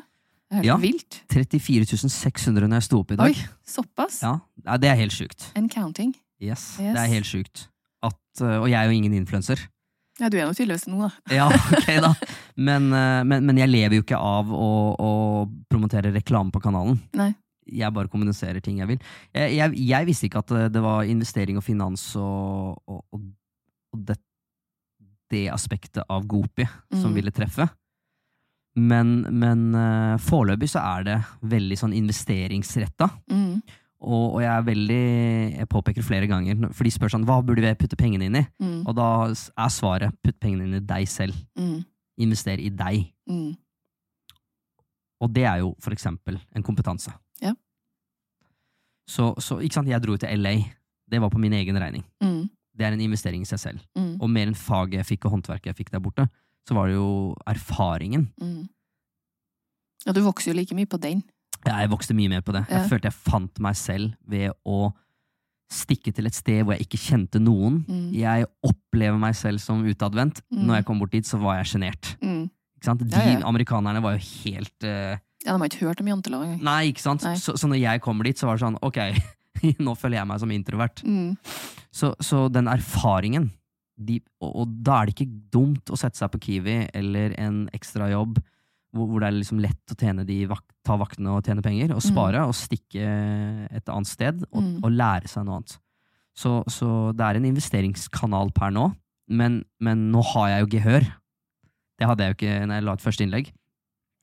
Det 0.50 0.56
er 0.56 0.62
helt 0.62 0.68
Ja. 0.68 0.76
vilt. 0.82 1.20
34 1.32 2.08
600 2.10 2.68
når 2.68 2.76
jeg 2.80 2.86
sto 2.88 3.00
opp 3.00 3.12
i 3.14 3.18
dag. 3.20 3.30
Oi, 3.32 3.48
såpass. 3.66 4.20
Ja, 4.24 4.32
Nei, 4.64 4.76
Det 4.78 4.88
er 4.90 4.98
helt 5.00 5.12
sjukt. 5.16 5.50
And 5.56 5.70
counting. 5.72 6.14
Yes, 6.40 6.76
Yes. 6.80 6.94
Det 6.96 7.00
er 7.02 7.10
helt 7.14 7.26
sjukt. 7.28 7.66
At, 8.02 8.16
øh, 8.42 8.62
og 8.62 8.68
jeg 8.70 8.78
er 8.80 8.88
jo 8.88 8.96
ingen 8.96 9.12
influenser. 9.14 9.60
Ja, 10.20 10.28
du 10.28 10.36
er 10.36 10.46
jo 10.48 10.52
tydeligvis 10.56 10.86
noe 10.88 11.06
nå, 11.06 11.08
da. 11.08 11.34
Ja, 11.38 11.46
ok 11.48 11.90
da. 12.04 12.14
Men, 12.56 12.90
øh, 12.92 13.20
men, 13.26 13.44
men 13.46 13.58
jeg 13.60 13.68
lever 13.70 13.96
jo 13.98 14.02
ikke 14.04 14.18
av 14.20 14.50
å, 14.52 14.70
å 15.00 15.10
promotere 15.70 16.12
reklame 16.14 16.50
på 16.52 16.60
kanalen. 16.64 16.98
Nei. 17.16 17.30
Jeg 17.70 17.92
bare 17.94 18.08
kommuniserer 18.10 18.60
ting 18.64 18.80
jeg 18.80 18.88
vil. 18.88 18.98
Jeg, 19.36 19.52
jeg, 19.56 19.76
jeg 19.92 20.06
visste 20.08 20.26
ikke 20.26 20.40
at 20.42 20.50
øh, 20.56 20.64
det 20.72 20.82
var 20.82 21.04
investering 21.08 21.56
og 21.60 21.64
finans 21.64 22.08
og, 22.18 22.80
og, 22.90 23.04
og, 23.14 24.00
det, 24.08 24.16
det 25.30 25.44
aspektet 25.54 26.02
av 26.10 26.24
Gopi 26.26 26.64
som 26.92 27.10
Mm. 27.12 27.14
ville 27.20 27.30
treffe. 27.36 27.68
Men, 28.80 29.20
men 29.34 29.62
foreløpig 30.22 30.68
så 30.70 30.78
er 30.96 31.04
det 31.06 31.16
veldig 31.50 31.76
sånn 31.78 31.94
investeringsretta. 31.96 33.08
Mm, 33.30 33.56
Og, 34.00 34.34
og 34.34 34.40
jeg 34.40 34.48
er 34.48 34.62
veldig 34.64 35.00
Jeg 35.58 35.68
påpeker 35.68 36.02
flere 36.06 36.26
ganger, 36.26 36.70
for 36.72 36.84
de 36.88 36.90
spør 36.94 37.10
sånn 37.12 37.26
Hva 37.28 37.42
burde 37.44 37.60
vi 37.60 37.72
putte 37.76 37.98
pengene 38.00 38.24
inn 38.30 38.38
i? 38.40 38.44
mm, 38.62 38.86
Og 38.88 38.94
da 38.96 39.08
er 39.28 39.68
svaret 39.74 40.14
putt 40.24 40.38
pengene 40.40 40.64
inn 40.64 40.78
i 40.78 40.80
deg 40.80 41.08
selv. 41.08 41.36
mm, 41.58 41.82
Invester 42.24 42.58
i 42.60 42.70
deg. 42.70 43.10
mm. 43.28 43.50
Og 45.20 45.28
det 45.36 45.44
er 45.44 45.58
jo 45.60 45.74
for 45.84 45.92
eksempel 45.92 46.38
en 46.56 46.62
kompetanse. 46.64 47.12
Ja. 47.44 47.52
Så, 49.08 49.34
så 49.42 49.58
ikke 49.60 49.74
sant, 49.76 49.88
jeg 49.90 50.00
dro 50.00 50.16
til 50.16 50.32
LA. 50.40 50.54
Det 51.10 51.20
var 51.20 51.28
på 51.32 51.40
min 51.42 51.52
egen 51.58 51.76
regning. 51.76 52.04
Mm, 52.24 52.46
Det 52.72 52.86
er 52.86 52.92
en 52.94 53.00
investering 53.04 53.42
i 53.42 53.48
seg 53.48 53.58
selv. 53.60 53.80
mm, 53.98 54.14
Og 54.22 54.30
mer 54.30 54.46
enn 54.48 54.56
faget 54.56 55.00
jeg 55.02 55.06
fikk 55.10 55.26
og 55.28 55.32
håndverket 55.36 55.66
jeg 55.74 55.76
fikk 55.82 55.90
der 55.92 56.00
borte, 56.00 56.24
så 56.68 56.72
var 56.76 56.88
det 56.88 56.94
jo 56.96 57.34
erfaringen. 57.46 58.30
mm. 58.40 58.68
Ja, 60.06 60.12
du 60.16 60.22
vokser 60.24 60.52
jo 60.52 60.56
like 60.56 60.72
mye 60.74 60.88
på 60.88 60.96
den. 60.96 61.20
Jeg 61.66 61.90
vokste 61.92 62.16
mye 62.16 62.30
mer 62.32 62.42
på 62.44 62.54
det. 62.56 62.64
Ja. 62.68 62.80
Jeg 62.80 62.90
følte 62.92 63.10
jeg 63.10 63.18
fant 63.20 63.60
meg 63.62 63.76
selv 63.78 64.14
ved 64.30 64.54
å 64.64 64.90
stikke 65.70 66.10
til 66.14 66.26
et 66.26 66.34
sted 66.34 66.64
hvor 66.64 66.74
jeg 66.74 66.86
ikke 66.86 67.00
kjente 67.00 67.40
noen. 67.42 67.82
Mm. 67.86 68.06
Jeg 68.16 68.48
opplever 68.66 69.20
meg 69.20 69.36
selv 69.38 69.62
som 69.62 69.84
utadvendt. 69.86 70.42
Mm. 70.50 70.64
Når 70.66 70.80
jeg 70.80 70.88
kom 70.88 71.02
bort 71.02 71.14
dit, 71.14 71.26
så 71.26 71.38
var 71.42 71.60
jeg 71.60 71.74
sjenert. 71.74 72.14
Mm. 72.24 72.48
De 72.80 73.10
Ja, 73.12 73.24
ja. 73.28 73.40
amerikanerne 73.44 74.00
var 74.02 74.16
jo 74.16 74.24
helt 74.24 74.88
uh... 74.88 75.18
Ja, 75.44 75.54
de 75.54 75.60
har 75.60 75.68
ikke 75.68 75.86
hørt 75.86 76.00
om 76.02 76.08
jantelov 76.08 76.42
engang. 76.44 76.62
Nei, 76.64 76.90
ikke 76.90 77.04
sant? 77.04 77.24
Nei. 77.24 77.36
Så, 77.40 77.54
så 77.60 77.68
når 77.68 77.80
jeg 77.80 78.02
kommer 78.04 78.28
dit, 78.28 78.40
så 78.40 78.48
var 78.48 78.58
det 78.58 78.64
sånn 78.64 78.80
Ok, 78.84 78.98
nå 79.84 79.94
føler 80.00 80.20
jeg 80.20 80.28
meg 80.28 80.42
som 80.42 80.52
introvert. 80.52 81.02
Mm. 81.04 81.36
Så, 81.92 82.12
så 82.24 82.46
den 82.52 82.68
erfaringen 82.72 83.50
de, 84.00 84.18
og, 84.40 84.62
og 84.62 84.76
da 84.80 85.00
er 85.00 85.08
det 85.08 85.16
ikke 85.16 85.40
dumt 85.52 85.92
å 85.92 85.98
sette 86.00 86.16
seg 86.16 86.32
på 86.32 86.40
Kiwi 86.46 86.76
eller 86.96 87.34
en 87.40 87.66
ekstra 87.76 88.08
jobb 88.12 88.40
hvor, 88.96 89.20
det 89.20 89.28
er 89.28 89.36
liksom 89.38 89.60
lett 89.62 89.92
å 89.92 89.96
tjene 89.98 90.24
de 90.26 90.40
vak 90.50 90.64
ta 90.84 90.96
vaktene 90.98 91.30
og 91.36 91.44
tjene 91.46 91.62
penger, 91.62 91.92
og 91.94 92.00
Mm. 92.02 92.08
spare 92.10 92.40
og 92.46 92.54
stikke 92.58 93.04
et 93.70 93.86
annet 93.88 94.06
sted 94.10 94.42
og, 94.52 94.62
Mm. 94.62 94.80
og 94.84 94.90
lære 94.90 95.28
seg 95.28 95.44
noe 95.46 95.56
annet. 95.60 95.78
Så, 96.34 96.64
så 96.68 97.12
det 97.14 97.20
er 97.26 97.36
en 97.36 97.44
investeringskanal 97.54 98.52
per 98.54 98.70
nå, 98.70 98.94
men, 99.28 99.64
men 99.80 100.10
nå 100.10 100.22
har 100.32 100.48
jeg 100.48 100.64
jo 100.64 100.78
gehør. 100.78 101.04
Det 101.98 102.06
hadde 102.08 102.18
jeg 102.24 102.30
jo 102.32 102.38
ikke 102.40 102.66
når 102.66 102.74
jeg 102.74 102.84
la 102.84 102.92
et 102.92 103.04
første 103.04 103.24
innlegg. 103.26 103.52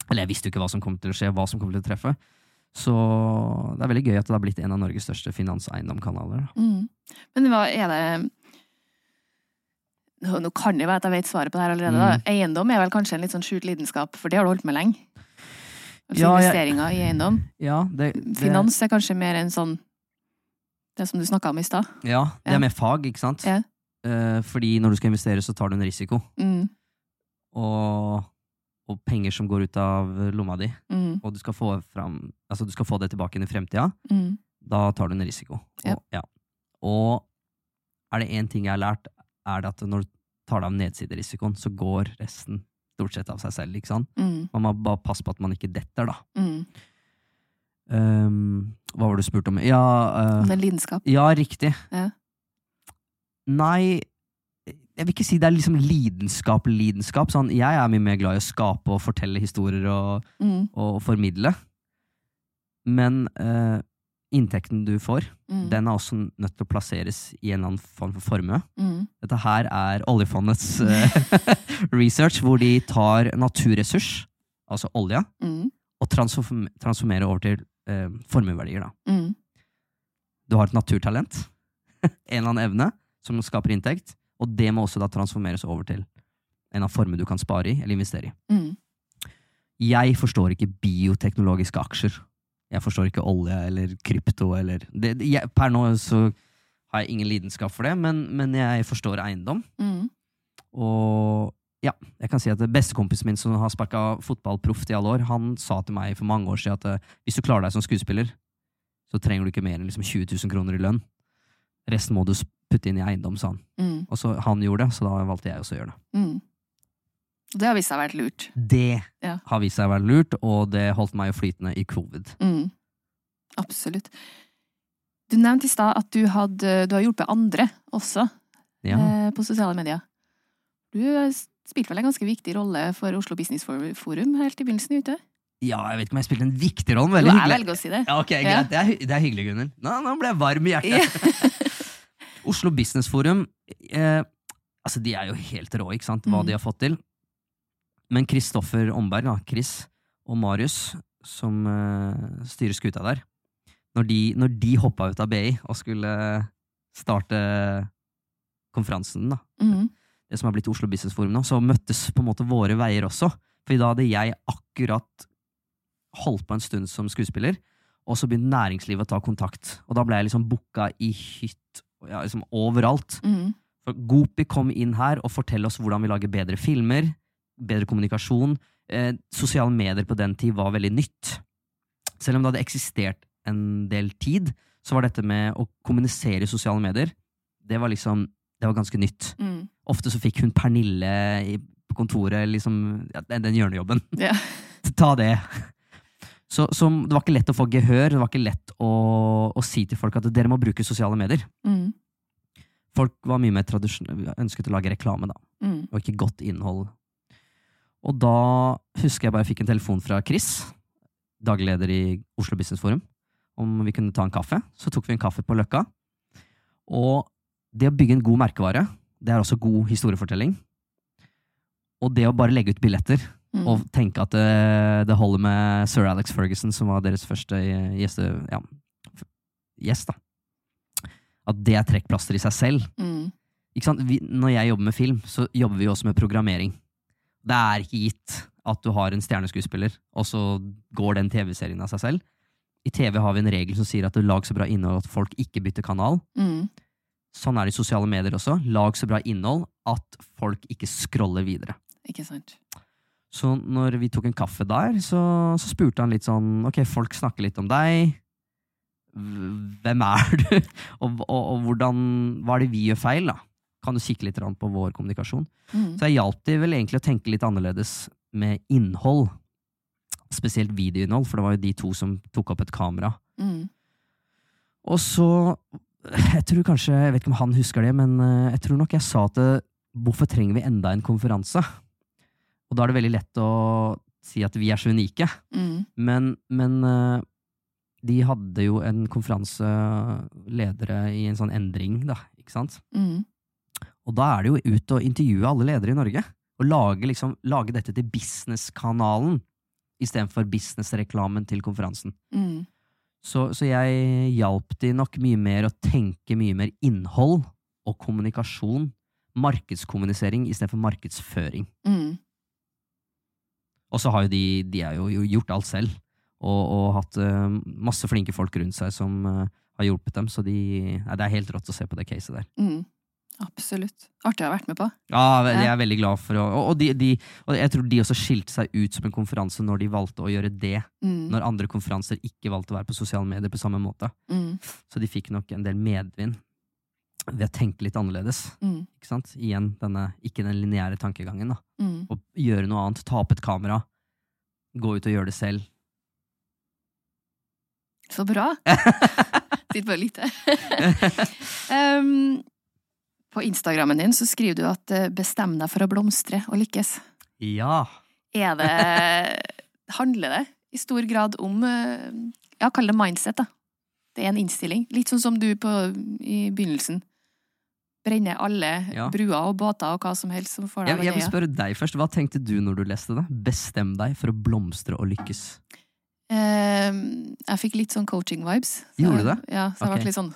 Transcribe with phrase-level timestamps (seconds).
[0.09, 1.79] Eller jeg visste jo ikke hva som kom til å skje, hva som kom til
[1.81, 2.15] å treffe.
[2.75, 2.91] Så
[3.77, 6.47] det er veldig gøy at det har blitt en av Norges største finanseiendomkanaler.
[6.57, 6.89] Mm.
[7.35, 8.31] Men hva er det
[10.21, 11.97] nå, kan det være at jeg vet svaret på det her allerede.
[11.99, 12.17] da.
[12.17, 12.23] Mm.
[12.33, 14.75] Eiendom er vel kanskje en litt sånn skjult lidenskap, for det har du holdt med
[14.75, 14.95] lenge?
[16.09, 17.41] Altså Ja, jeg- investeringer i eiendom.
[17.59, 19.77] Ja, det, det, Finans er kanskje mer en sånn
[20.97, 21.85] Det som du snakka om i stad.
[22.03, 23.43] Ja, det er mer fag, ikke sant?
[23.45, 23.59] Ja.
[24.03, 26.17] Eh, fordi når du skal investere, så tar du en risiko.
[26.39, 26.67] Mm,
[27.53, 28.23] Og,
[28.89, 32.65] og penger som går ut av lomma di, mm, og du skal få, fram, altså
[32.65, 34.37] du skal få det tilbake inn i fremtida, mm,
[34.73, 35.59] da tar du en risiko.
[35.85, 35.93] Ja.
[35.95, 36.21] Og, ja.
[36.81, 37.23] og
[38.13, 39.07] er det én ting jeg har lært,
[39.47, 40.09] er det at når du
[40.47, 42.61] tar deg av nedsiderisikoen, så går resten
[42.97, 43.75] stort sett av seg selv.
[43.77, 44.07] ikke sant?
[44.17, 46.15] mm, Man må bare passe på at man ikke detter, da.
[46.39, 46.61] mm.
[47.87, 49.59] Um, hva var det du spurte om?
[49.63, 49.79] Ja,
[50.43, 51.05] uh, er lidenskap.
[51.07, 51.69] ja riktig.
[51.93, 52.09] Ja.
[53.47, 54.01] Nei,
[54.67, 57.31] jeg vil ikke si det er liksom lidenskap, lidenskap.
[57.31, 60.97] Sånn, jeg er mye mer glad i å skape og fortelle historier og, Mm, og
[61.05, 61.53] formidle.
[62.87, 63.79] Men eh,
[64.35, 67.79] inntekten du får, mm, den er også nødt til å plasseres i en eller annen
[67.99, 68.59] form for formue.
[68.79, 71.17] mm, Dette her er oljefondets eh,
[72.01, 74.25] research, hvor de tar naturressurs,
[74.69, 75.69] altså olja, mm,
[76.03, 78.89] og transform transformerer over til eh, formueverdier.
[79.07, 79.31] Mm,
[80.49, 81.47] Du har et naturtalent,
[82.03, 82.11] en
[82.41, 82.91] eller annen evne,
[83.25, 86.05] som skaper inntekt, og det må også da transformeres over til en
[86.75, 88.33] eller annen formue du kan spare i eller investere i.
[88.53, 88.75] mm.
[89.79, 92.15] Jeg forstår ikke bioteknologiske aksjer.
[92.73, 96.27] Jeg forstår ikke olje eller krypto eller det, jeg, Per nå så
[96.91, 99.61] har jeg ingen lidenskap for det, men, men jeg forstår eiendom.
[99.79, 100.07] Mm.
[100.77, 101.53] Og
[101.85, 105.55] ja, jeg kan si at bestekompisen min som har sparka fotballproft i alle år, han
[105.61, 108.31] sa til meg for mange år siden at eh, hvis du klarer deg som skuespiller,
[109.11, 110.99] så trenger du ikke mer enn liksom 20 000 kroner i lønn.
[111.91, 112.33] Resten må du
[112.67, 113.61] putte inn i eiendom, sa han.
[113.79, 113.99] Mm.
[114.09, 115.99] Og så han gjorde det, så da valgte jeg også å gjøre det.
[116.19, 116.33] Mm.
[117.53, 118.49] Det har vist seg å være lurt.
[118.55, 119.37] Det Ja.
[119.45, 122.27] har vist seg å være lurt, og det holdt meg flytende i covid.
[122.43, 122.71] Mm.
[123.57, 124.09] Absolutt.
[125.31, 128.29] Du nevnte i stad at du, hadde, du har hjulpet andre også
[128.83, 128.97] Ja.
[128.97, 130.01] eh, på sosiale medier.
[130.93, 130.99] Du
[131.67, 135.17] spilte vel en ganske viktig rolle for Oslo Business Forum helt i begynnelsen ute?
[135.59, 137.77] ja, jeg vet ikke om jeg spilte en viktig rolle, men veldig jeg velger å
[137.79, 138.03] si det.
[138.07, 138.69] Ja, ok, greit.
[138.69, 139.71] Det, er, det er hyggelig, Gunnhild.
[139.81, 141.73] Nå, nå ble jeg varm i hjertet.
[142.51, 143.41] Oslo Business Forum
[143.89, 144.21] eh,
[144.85, 146.45] altså De er jo helt rå, ikke sant, hva Mm.
[146.45, 146.97] de har fått til.
[148.13, 149.87] Men Kristoffer Omberg, da, Chris,
[150.27, 150.95] og Marius,
[151.27, 153.19] som uh, styrer skuta der
[153.97, 156.11] Når de, når de hoppa ut av BI og skulle
[156.95, 157.39] starte
[158.75, 159.89] konferansen, da, Mm.
[160.29, 163.07] det som har blitt Oslo Business Forum nå, så møttes på en måte våre veier
[163.07, 163.31] også.
[163.65, 165.27] For da hadde jeg akkurat
[166.23, 167.57] holdt på en stund som skuespiller,
[168.07, 169.79] og så begynte næringslivet å ta kontakt.
[169.89, 173.19] Og da ble jeg liksom booka i hytt, ja, liksom overalt.
[173.25, 173.53] Mm.
[174.07, 177.09] Gopi kom inn her og fortell oss hvordan vi lager bedre filmer,
[177.57, 178.55] bedre kommunikasjon.
[178.89, 181.37] Eh, sosiale medier på den tid var veldig nytt.
[182.19, 184.53] Selv om det hadde eksistert en del tid,
[184.85, 187.11] så var dette med å kommunisere i sosiale medier,
[187.67, 188.25] det var liksom,
[188.59, 189.33] det var ganske nytt.
[189.39, 189.65] Mm.
[189.91, 191.11] Ofte så fikk hun Pernille
[191.43, 192.77] i, på kontoret, liksom,
[193.13, 194.03] ja, den, hjørnejobben.
[194.19, 194.39] Yeah.
[194.95, 195.33] Ta det.
[196.47, 198.91] Så, så det var ikke lett å få gehør, det var ikke lett å,
[199.51, 201.43] å si til folk at dere må bruke sosiale medier.
[201.67, 201.89] Mm.
[202.95, 205.87] Folk var mye mer ønsket å lage reklame, da, Mm.
[205.89, 206.85] og ikke godt innhold.
[208.05, 208.33] Og da
[209.01, 210.65] husker jeg bare jeg fikk en telefon fra Chris,
[211.43, 212.01] daglig leder i
[212.39, 213.01] Oslo Business Forum,
[213.57, 214.59] om vi kunne ta en kaffe.
[214.77, 215.83] Så tok vi en kaffe på Løkka.
[216.87, 217.27] Og
[217.73, 218.85] det å bygge en god merkevare,
[219.19, 220.53] det er også god historiefortelling.
[222.05, 223.21] Og det å bare legge ut billetter,
[223.55, 223.63] Mm.
[223.65, 227.55] og tenke at det, det holder med sir Alex Ferguson, som var deres første
[227.95, 228.59] gjeste, ja,
[229.87, 231.09] gjest, da.
[231.47, 232.87] At det er trekkplaster i seg selv.
[232.99, 233.31] Mm.
[234.09, 236.73] Vi, når jeg jobber med film, så jobber vi også med programmering.
[237.47, 240.41] Det er ikke gitt at du har en stjerneskuespiller, og så
[240.97, 242.25] går den TV-serien av seg selv.
[242.87, 245.09] I TV har vi en regel som sier at du lag så bra innhold at
[245.11, 246.19] folk ikke bytter kanal.
[246.39, 246.67] Mm.
[247.37, 248.57] Sånn er det i sosiale medier også.
[248.73, 251.77] Lag så bra innhold at folk ikke scroller videre.
[252.07, 252.55] Ikke sant.
[253.33, 255.19] Så når vi tok en kaffe der, så,
[255.59, 258.15] så spurte han litt sånn Ok, folk snakker litt om deg.
[259.17, 260.55] Hvem er du?
[261.03, 262.01] og, og, og hvordan
[262.45, 263.37] Hva er det vi gjør feil, da?
[263.87, 265.45] Kan du kikke litt på vår kommunikasjon?
[265.71, 265.91] Mm.
[265.95, 269.29] Så jeg hjalp de vel egentlig å tenke litt annerledes med innhold.
[270.33, 273.13] Spesielt videoinnhold, for det var jo de to som tok opp et kamera.
[273.39, 273.69] Mm.
[274.87, 275.29] Og så
[276.07, 278.93] Jeg tror kanskje, jeg vet ikke om han husker det, men eh, jeg tror nok
[278.95, 281.59] jeg sa at eh, hvorfor trenger vi enda en konferanse?
[282.69, 283.49] Og da er det veldig lett å
[284.23, 285.27] si at vi er så unike.
[285.51, 285.81] Mm.
[285.99, 287.25] Men, men eh,
[288.07, 289.67] de hadde jo en konferanse
[290.47, 292.19] ledere i en sånn endring, da.
[292.39, 292.79] Ikke sant?
[292.95, 293.25] Mm.
[294.07, 296.23] Og da er det jo ut og intervjue alle ledere i Norge.
[296.57, 299.37] Og lage, liksom, lage dette til businesskanalen
[300.01, 302.13] istedenfor businessreklamen til konferansen.
[302.33, 302.65] Mm.
[303.25, 307.43] Så, så jeg hjalp de nok mye mer å tenke mye mer innhold
[307.87, 308.91] og kommunikasjon.
[309.37, 311.67] Markedskommunisering istedenfor markedsføring.
[311.85, 312.15] Mm.
[313.93, 315.93] Og så har jo de, de jo gjort alt selv,
[316.43, 319.45] og, og hatt uh, masse flinke folk rundt seg som uh,
[319.79, 320.57] har hjulpet dem, så de,
[320.99, 322.47] nei, det er helt rått å se på det caset der.
[322.59, 322.81] Mm.
[323.43, 324.07] Absolutt.
[324.25, 324.87] Artig å ha vært med på.
[325.13, 327.09] Ja, jeg er veldig glad for å Og, og, de, de,
[327.45, 330.31] og jeg tror de også skilte seg ut som en konferanse når de valgte å
[330.33, 331.27] gjøre det, Mm.
[331.29, 334.09] når andre konferanser ikke valgte å være på sosiale medier på samme måte.
[334.33, 334.57] Mm.
[334.89, 336.39] Så de fikk nok en del medvind
[337.27, 338.39] ved å tenke litt annerledes.
[338.63, 338.87] Mm.
[338.97, 339.35] Ikke sant?
[339.37, 341.53] Igjen denne, ikke den lineære tankegangen.
[341.53, 341.59] da.
[341.83, 342.07] Mm.
[342.09, 343.83] Å gjøre noe annet, ta opp et kamera,
[344.73, 345.61] gå ut og gjøre det selv.
[348.09, 348.49] Så bra!
[349.67, 350.17] Sitter bare litt
[351.69, 352.41] um,
[353.33, 356.97] På Instagrammen din så skriver du at eh, 'bestem deg for å blomstre og lykkes'.
[357.43, 357.85] Ja.
[358.33, 358.71] Er det
[359.99, 360.45] Handler det
[360.75, 362.09] i stor grad om eh,
[362.59, 363.45] Ja, kall det mindset, da.
[364.17, 364.87] Det er en innstilling.
[364.91, 365.69] Litt sånn som du på,
[366.25, 367.03] i begynnelsen.
[368.07, 369.09] Brenner alle Ja.
[369.13, 371.77] bruer og båter og hva som helst som får deg Jeg, jeg vil spørre deg
[371.77, 371.97] først.
[371.99, 373.27] Hva tenkte du når du leste det?
[373.29, 375.59] Bestem deg for å blomstre og lykkes.
[376.33, 378.73] Ehm, jeg fikk litt sånn coaching-vibes.
[378.99, 379.37] Gjorde du det?
[379.53, 380.01] Ja, så jeg okay.
[380.01, 380.33] ble litt sånn?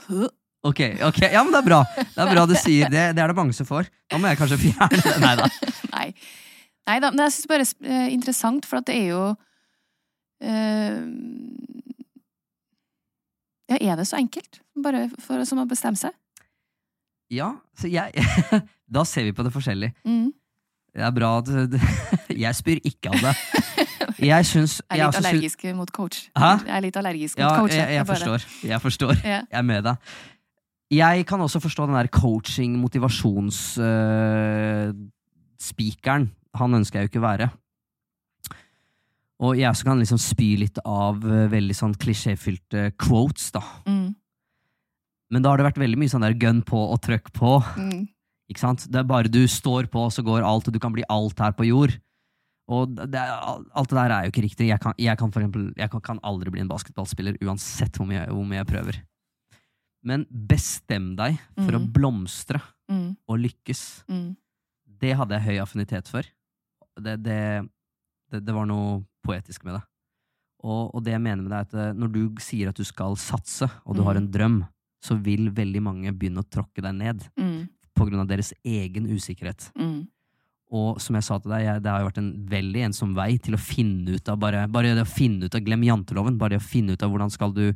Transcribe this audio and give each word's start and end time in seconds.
Ok, 0.63 0.79
ok, 1.07 1.19
ja, 1.33 1.41
men 1.41 1.49
det 1.55 1.59
er 1.63 1.65
bra. 1.65 1.79
Det 1.97 2.21
er 2.21 2.29
bra 2.35 2.43
du 2.45 2.53
sier 2.59 2.89
det. 2.93 3.05
Det 3.17 3.21
er 3.23 3.31
det 3.31 3.35
mange 3.37 3.53
som 3.57 3.65
får. 3.65 3.87
Da 4.11 4.19
må 4.21 4.29
jeg 4.29 4.37
kanskje 4.37 4.59
fjerne 4.61 4.99
det. 5.01 5.13
Nei 5.23 5.31
da. 5.39 5.47
Nei. 5.95 6.07
Da, 7.01 7.09
men 7.09 7.23
jeg 7.25 7.33
syns 7.37 7.47
bare 7.49 7.65
det 7.65 7.95
er 7.97 8.11
interessant, 8.13 8.67
for 8.69 8.81
at 8.81 8.85
det 8.89 8.95
er 8.99 9.07
jo 9.13 9.23
Ja, 13.71 13.77
er 13.79 13.95
det 14.01 14.07
så 14.09 14.17
enkelt? 14.19 14.59
Bare 14.83 15.05
for 15.21 15.41
som 15.47 15.61
å 15.63 15.67
bestemme 15.69 15.97
seg? 15.99 16.13
Ja, 17.31 17.53
så 17.79 17.87
jeg 17.91 18.11
Da 18.91 19.05
ser 19.07 19.23
vi 19.29 19.31
på 19.37 19.43
det 19.47 19.53
forskjellig. 19.55 19.93
Mm. 20.03 20.31
Det 20.91 21.05
er 21.07 21.13
bra 21.15 21.29
at 21.39 21.47
Jeg 22.43 22.57
spyr 22.57 22.81
ikke 22.89 23.13
av 23.13 23.21
det. 23.23 23.33
Jeg 24.27 24.45
syns 24.49 24.73
Jeg 24.81 24.97
er 24.97 24.99
jeg 24.99 25.05
litt 25.07 25.15
syns- 25.15 25.29
allergisk 25.31 25.63
mot 25.77 25.91
coach. 25.95 26.25
Hæ? 26.35 26.49
Jeg 26.67 26.75
er 26.75 26.83
litt 26.89 26.97
allergisk 26.99 27.39
Ja, 27.39 27.47
mot 27.53 27.63
coach. 27.63 27.77
jeg, 27.79 27.95
jeg 27.95 28.07
forstår. 28.09 28.45
Jeg 28.73 28.81
forstår. 28.83 29.15
Ja. 29.23 29.39
Jeg 29.47 29.59
er 29.61 29.67
med 29.71 29.87
deg. 29.87 30.11
Jeg 30.91 31.25
kan 31.29 31.39
også 31.39 31.61
forstå 31.63 31.87
den 31.87 31.95
der 31.95 32.11
coaching, 32.11 32.75
motivasjons 32.81 33.77
Uh. 33.79 34.91
Han 36.57 36.73
ønsker 36.75 36.97
jeg 36.99 37.05
jo 37.05 37.09
ikke 37.11 37.21
å 37.21 37.27
være. 37.27 37.47
Og 39.41 39.57
jeg 39.57 39.69
også 39.69 39.87
kan 39.87 40.01
liksom 40.01 40.19
spy 40.21 40.49
litt 40.59 40.79
av 40.85 41.21
uh, 41.21 41.45
veldig 41.49 41.75
sånn 41.77 41.93
klisjéfylte 42.01 42.91
quotes, 42.99 43.51
da. 43.55 43.61
Mm. 43.85 44.11
Men 45.31 45.45
da 45.45 45.51
har 45.51 45.61
det 45.61 45.67
vært 45.69 45.79
veldig 45.81 45.99
mye 46.01 46.11
sånn 46.11 46.25
der 46.25 46.35
gun 46.37 46.59
på 46.65 46.81
og 46.81 46.99
trøkk 47.05 47.31
på. 47.37 47.55
Mm. 47.79 48.09
Ikke 48.51 48.63
sant? 48.65 48.83
Det 48.91 48.99
er 48.99 49.07
bare 49.07 49.31
du 49.31 49.45
står 49.47 49.87
på, 49.93 50.09
så 50.11 50.25
går 50.27 50.43
alt, 50.43 50.67
og 50.67 50.75
du 50.75 50.81
kan 50.81 50.93
bli 50.93 51.05
alt 51.07 51.39
her 51.39 51.55
på 51.55 51.69
jord. 51.69 51.95
Og 52.71 52.91
det 52.99 53.21
er, 53.21 53.31
alt 53.31 53.91
det 53.91 53.97
der 53.97 54.15
er 54.15 54.25
jo 54.25 54.33
ikke 54.33 54.45
riktig. 54.45 54.67
Jeg 54.69 54.81
kan, 54.83 54.97
jeg 54.99 55.17
kan, 55.19 55.31
for 55.31 55.43
eksempel, 55.43 55.69
jeg 55.79 55.93
kan, 55.93 56.03
kan 56.03 56.19
aldri 56.27 56.53
bli 56.53 56.65
en 56.65 56.71
basketballspiller, 56.71 57.39
uansett 57.45 57.95
hvor 57.97 58.09
mye, 58.09 58.25
hvor 58.29 58.45
mye 58.47 58.61
jeg 58.61 58.69
prøver. 58.73 58.99
Men 60.03 60.25
bestem 60.31 61.15
deg 61.15 61.37
for 61.59 61.77
å 61.77 61.81
Mm. 61.81 61.91
blomstre 61.93 62.61
Mm. 62.89 63.15
og 63.27 63.37
lykkes. 63.39 64.03
Mm. 64.09 64.35
Det 65.01 65.15
hadde 65.15 65.37
jeg 65.37 65.45
høy 65.47 65.61
affinitet 65.61 66.07
for. 66.07 66.23
Det, 66.99 67.21
det, 67.23 67.69
det, 68.31 68.43
det 68.45 68.53
var 68.53 68.65
noe 68.65 69.03
poetisk 69.25 69.63
med 69.63 69.75
det. 69.75 69.83
Og, 70.63 70.93
og 70.95 71.03
det 71.03 71.13
jeg 71.13 71.21
mener 71.21 71.41
med 71.41 71.49
det, 71.51 71.57
er 71.57 71.61
at 71.69 71.73
eh, 71.73 71.93
når 71.97 72.11
du 72.13 72.19
sier 72.41 72.69
at 72.69 72.75
du 72.77 72.83
skal 72.85 73.15
satse, 73.15 73.69
og 73.85 73.95
du 73.95 74.03
har 74.03 74.13
Mm. 74.15 74.21
en 74.23 74.31
drøm, 74.31 74.57
så 75.01 75.15
vil 75.21 75.49
veldig 75.49 75.81
mange 75.81 76.11
begynne 76.13 76.41
å 76.43 76.49
tråkke 76.49 76.81
deg 76.81 76.93
ned 76.95 77.23
Mm. 77.37 77.69
på 77.95 78.05
grunn 78.09 78.19
av 78.21 78.27
deres 78.27 78.53
egen 78.63 79.05
usikkerhet. 79.07 79.71
Mm. 79.75 80.07
Og 80.71 81.01
som 81.01 81.15
jeg 81.15 81.23
sa 81.23 81.37
til 81.39 81.51
deg, 81.51 81.63
jeg, 81.65 81.81
det 81.83 81.89
har 81.91 81.99
jo 82.01 82.09
vært 82.09 82.17
en 82.21 82.47
veldig 82.47 82.81
ensom 82.85 83.13
vei 83.15 83.37
til 83.37 83.53
å 83.55 83.59
finne 83.59 84.15
ut 84.15 84.29
av 84.29 84.37
bare, 84.39 84.67
bare 84.71 84.93
det 84.95 85.03
å 85.03 85.09
finne 85.09 85.43
ut 85.45 85.55
av, 85.55 85.61
Glem 85.65 85.81
janteloven. 85.83 86.37
Bare 86.37 86.49
det 86.57 86.61
å 86.61 86.69
finne 86.69 86.93
ut 86.93 87.03
av 87.03 87.09
hvordan 87.11 87.31
skal 87.31 87.51
du 87.51 87.73